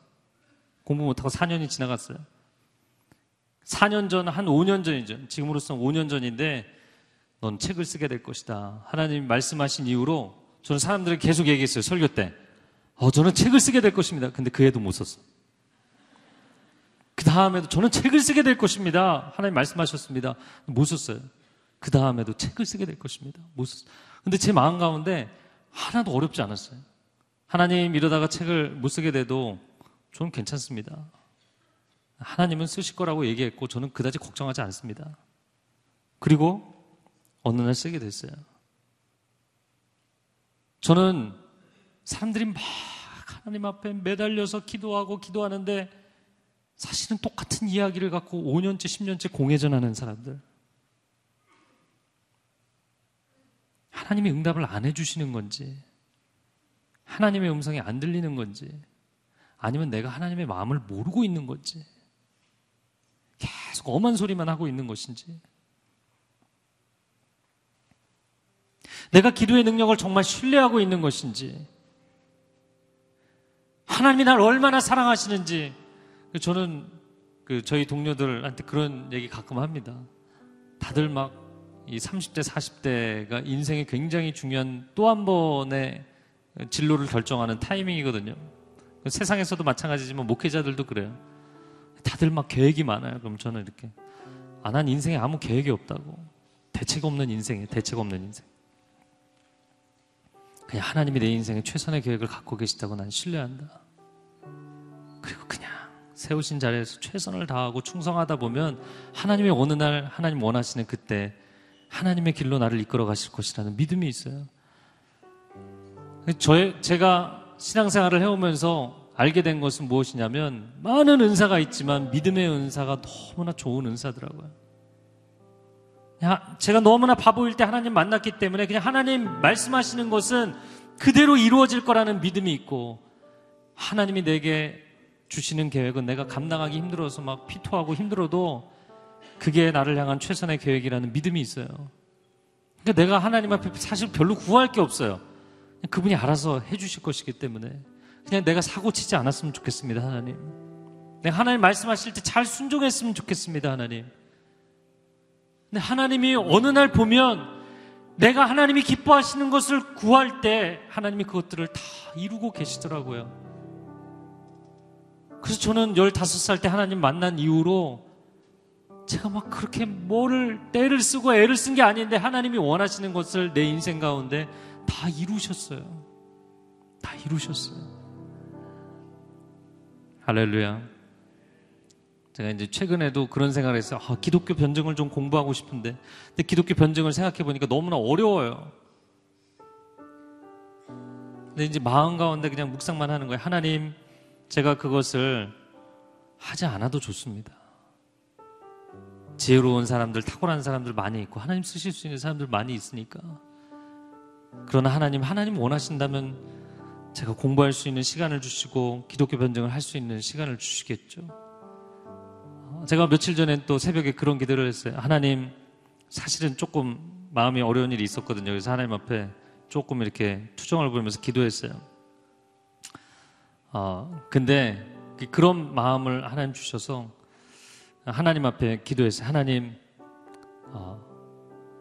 [0.84, 2.18] 공부 못하고 4년이 지나갔어요.
[3.64, 5.28] 4년 전, 한 5년 전이죠.
[5.28, 6.66] 지금으로서는 5년 전인데,
[7.40, 8.82] 넌 책을 쓰게 될 것이다.
[8.86, 11.82] 하나님 말씀하신 이후로 저는 사람들에게 계속 얘기했어요.
[11.82, 12.32] 설교 때.
[12.94, 14.30] 어, 저는 책을 쓰게 될 것입니다.
[14.30, 15.22] 근데 그 애도 못 썼어.
[17.14, 19.32] 그 다음에도 저는 책을 쓰게 될 것입니다.
[19.36, 20.34] 하나님 말씀하셨습니다.
[20.64, 21.20] 못 썼어요.
[21.80, 23.40] 그 다음에도 책을 쓰게 될 것입니다.
[24.22, 25.28] 근데 제 마음 가운데
[25.70, 26.78] 하나도 어렵지 않았어요.
[27.46, 29.58] 하나님 이러다가 책을 못 쓰게 돼도
[30.12, 31.10] 저는 괜찮습니다.
[32.18, 35.16] 하나님은 쓰실 거라고 얘기했고 저는 그다지 걱정하지 않습니다.
[36.18, 36.74] 그리고
[37.42, 38.30] 어느 날 쓰게 됐어요.
[40.80, 41.34] 저는
[42.04, 42.56] 사람들이 막
[43.26, 45.90] 하나님 앞에 매달려서 기도하고 기도하는데
[46.76, 50.40] 사실은 똑같은 이야기를 갖고 5년째, 10년째 공회전하는 사람들.
[54.00, 55.76] 하나님이 응답을 안 해주시는 건지,
[57.04, 58.70] 하나님의 음성이 안 들리는 건지,
[59.58, 61.84] 아니면 내가 하나님의 마음을 모르고 있는 건지,
[63.38, 65.40] 계속 엄한 소리만 하고 있는 것인지,
[69.10, 71.66] 내가 기도의 능력을 정말 신뢰하고 있는 것인지,
[73.86, 75.74] 하나님이 날 얼마나 사랑하시는지,
[76.40, 76.90] 저는
[77.44, 80.00] 그 저희 동료들한테 그런 얘기 가끔 합니다.
[80.78, 81.39] 다들 막
[81.90, 86.04] 이 30대, 40대가 인생의 굉장히 중요한 또 한 번의
[86.70, 88.36] 진로를 결정하는 타이밍이거든요.
[89.06, 91.16] 세상에서도 마찬가지지만 목회자들도 그래요.
[92.04, 93.18] 다들 막 계획이 많아요.
[93.18, 93.90] 그럼 저는 이렇게
[94.62, 96.24] 아, 난 인생에 아무 계획이 없다고.
[96.72, 97.66] 대책 없는 인생이에요.
[97.66, 98.46] 대책 없는 인생.
[100.66, 103.80] 그냥 하나님이 내 인생에 최선의 계획을 갖고 계시다고 난 신뢰한다.
[105.20, 105.70] 그리고 그냥
[106.14, 108.80] 세우신 자리에서 최선을 다하고 충성하다 보면
[109.14, 111.34] 하나님의 어느 날 하나님 원하시는 그때
[111.90, 114.44] 하나님의 길로 나를 이끌어 가실 것이라는 믿음이 있어요.
[116.38, 123.86] 저의, 제가 신앙생활을 해오면서 알게 된 것은 무엇이냐면 많은 은사가 있지만 믿음의 은사가 너무나 좋은
[123.86, 124.50] 은사더라고요.
[126.58, 130.54] 제가 너무나 바보일 때 하나님 만났기 때문에 그냥 하나님 말씀하시는 것은
[130.98, 132.98] 그대로 이루어질 거라는 믿음이 있고
[133.74, 134.82] 하나님이 내게
[135.28, 138.69] 주시는 계획은 내가 감당하기 힘들어서 막 피토하고 힘들어도
[139.40, 141.66] 그게 나를 향한 최선의 계획이라는 믿음이 있어요.
[142.82, 145.20] 그러니까 내가 하나님 앞에 사실 별로 구할 게 없어요.
[145.88, 147.80] 그분이 알아서 해주실 것이기 때문에
[148.26, 150.36] 그냥 내가 사고 치지 않았으면 좋겠습니다, 하나님.
[151.22, 154.06] 내가 하나님 말씀하실 때 잘 순종했으면 좋겠습니다, 하나님.
[155.70, 157.60] 근데 하나님이 어느 날 보면
[158.16, 161.80] 내가 하나님이 기뻐하시는 것을 구할 때 하나님이 그것들을 다
[162.16, 163.40] 이루고 계시더라고요.
[165.42, 168.09] 그래서 저는 15살 때 하나님 만난 이후로
[169.10, 173.98] 제가 막 그렇게 뭐를 때를 쓰고 애를 쓴 게 아닌데 하나님이 원하시는 것을 내 인생
[173.98, 174.48] 가운데
[174.86, 175.80] 다 이루셨어요.
[177.02, 177.76] 다 이루셨어요.
[180.20, 180.80] 할렐루야.
[182.34, 183.98] 제가 이제 최근에도 그런 생각을 했어요.
[184.00, 185.96] 아, 기독교 변증을 좀 공부하고 싶은데.
[186.28, 188.70] 근데 기독교 변증을 생각해 보니까 너무나 어려워요.
[191.48, 193.40] 근데 이제 마음 가운데 그냥 묵상만 하는 거예요.
[193.42, 193.92] 하나님,
[194.48, 195.52] 제가 그것을
[196.38, 197.59] 하지 않아도 좋습니다.
[199.40, 203.18] 지혜로운 사람들, 탁월한 사람들 많이 있고 하나님 쓰실 수 있는 사람들 많이 있으니까.
[204.66, 210.20] 그러나 하나님, 하나님 원하신다면 제가 공부할 수 있는 시간을 주시고 기독교 변증을 할 수 있는
[210.20, 211.22] 시간을 주시겠죠.
[212.86, 214.94] 제가 며칠 전에 또 새벽에 그런 기도를 했어요.
[214.98, 215.48] 하나님,
[216.10, 218.44] 사실은 조금 마음이 어려운 일이 있었거든요.
[218.50, 219.30] 그래서 하나님 앞에
[219.70, 221.80] 조금 이렇게 투정을 부리면서 기도했어요.
[223.72, 224.86] 어, 근데
[225.30, 227.18] 그런 마음을 하나님 주셔서
[228.06, 229.28] 하나님 앞에 기도했어요.
[229.28, 229.76] 하나님,
[230.68, 231.00] 어,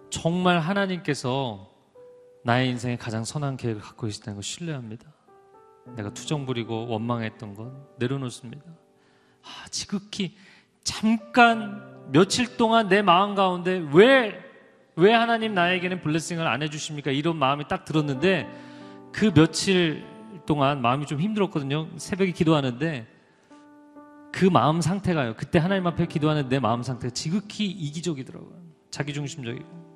[0.09, 1.69] 정말 하나님께서
[2.43, 5.11] 나의 인생에 가장 선한 계획을 갖고 계시다는 걸 신뢰합니다.
[5.95, 8.63] 내가 투정 부리고 원망했던 건 내려놓습니다.
[9.43, 10.35] 아, 지극히
[10.83, 14.39] 잠깐 며칠 동안 내 마음 가운데 왜,
[14.95, 17.11] 왜 하나님 나에게는 블레싱을 안 해주십니까?
[17.11, 18.47] 이런 마음이 딱 들었는데
[19.11, 20.03] 그 며칠
[20.45, 21.89] 동안 마음이 좀 힘들었거든요.
[21.97, 23.07] 새벽에 기도하는데
[24.31, 25.35] 그 마음 상태가요.
[25.35, 28.59] 그때 하나님 앞에 기도하는 내 마음 상태가 지극히 이기적이더라고요.
[28.91, 29.89] 자기중심적이고.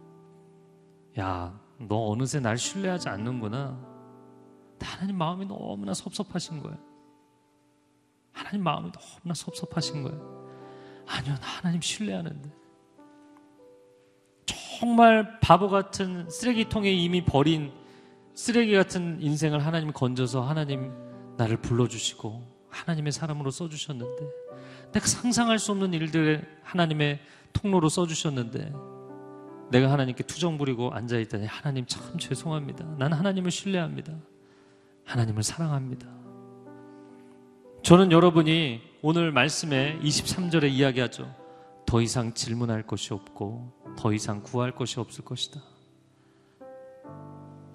[1.20, 3.94] 야, 너 어느새 날 신뢰하지 않는구나.
[4.82, 6.78] 하나님 마음이 너무나 섭섭하신 거예요.
[8.32, 10.44] 하나님 마음이 너무나 섭섭하신 거예요.
[11.08, 12.52] 아니요, 나 하나님 신뢰하는데.
[14.46, 17.72] 정말 바보 같은 쓰레기통에 이미 버린
[18.34, 20.92] 쓰레기 같은 인생을 하나님 건져서 하나님
[21.38, 24.22] 나를 불러주시고 하나님의 사람으로 써주셨는데
[24.92, 27.20] 내가 상상할 수 없는 일들 하나님의
[27.54, 28.74] 통로로 써주셨는데
[29.72, 32.86] 내가 하나님께 투정 부리고 앉아있다니 하나님 참 죄송합니다.
[32.98, 34.14] 나는 하나님을 신뢰합니다.
[35.06, 36.08] 하나님을 사랑합니다.
[37.82, 41.34] 저는 여러분이 오늘 말씀에 23절에 이야기하죠.
[41.86, 45.62] 더 이상 질문할 것이 없고 더 이상 구할 것이 없을 것이다.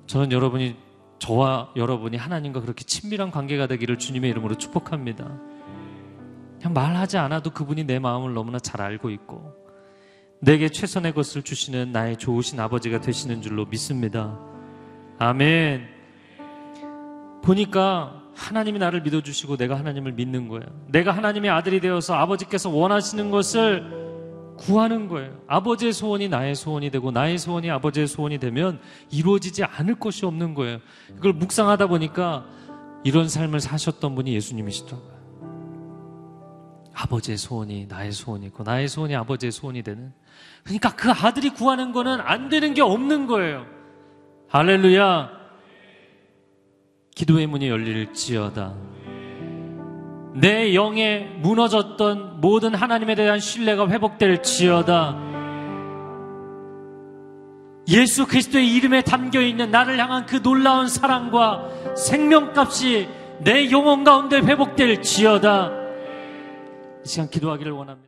[0.06, 0.76] 저는 여러분이
[1.18, 5.38] 저와 여러분이 하나님과 그렇게 친밀한 관계가 되기를 주님의 이름으로 축복합니다.
[6.58, 9.54] 그냥 말하지 않아도 그분이 내 마음을 너무나 잘 알고 있고
[10.40, 14.38] 내게 최선의 것을 주시는 나의 좋으신 아버지가 되시는 줄로 믿습니다.
[15.18, 15.88] 아멘.
[17.42, 20.64] 보니까 하나님이 나를 믿어주시고 내가 하나님을 믿는 거예요.
[20.86, 24.17] 내가 하나님의 아들이 되어서 아버지께서 원하시는 것을
[24.58, 25.40] 구하는 거예요.
[25.46, 28.80] 아버지의 소원이 나의 소원이 되고 나의 소원이 아버지의 소원이 되면
[29.10, 30.80] 이루어지지 않을 것이 없는 거예요.
[31.16, 32.46] 이걸 묵상하다 보니까
[33.04, 35.18] 이런 삶을 사셨던 분이 예수님이시더라고요.
[36.92, 40.12] 아버지의 소원이 나의 소원이고 나의 소원이 아버지의 소원이 되는.
[40.64, 43.66] 그러니까 그 아들이 구하는 거는 안 되는 게 없는 거예요.
[44.48, 45.30] 할렐루야.
[47.14, 48.97] 기도의 문이 열릴지어다.
[50.34, 55.28] 내 영에 무너졌던 모든 하나님에 대한 신뢰가 회복될지어다.
[57.88, 63.08] 예수 그리스도의 이름에 담겨 있는 나를 향한 그 놀라운 사랑과 생명값이
[63.40, 65.72] 내 영혼 가운데 회복될지어다.
[67.04, 68.07] 이 시간 기도하기를 원합니다.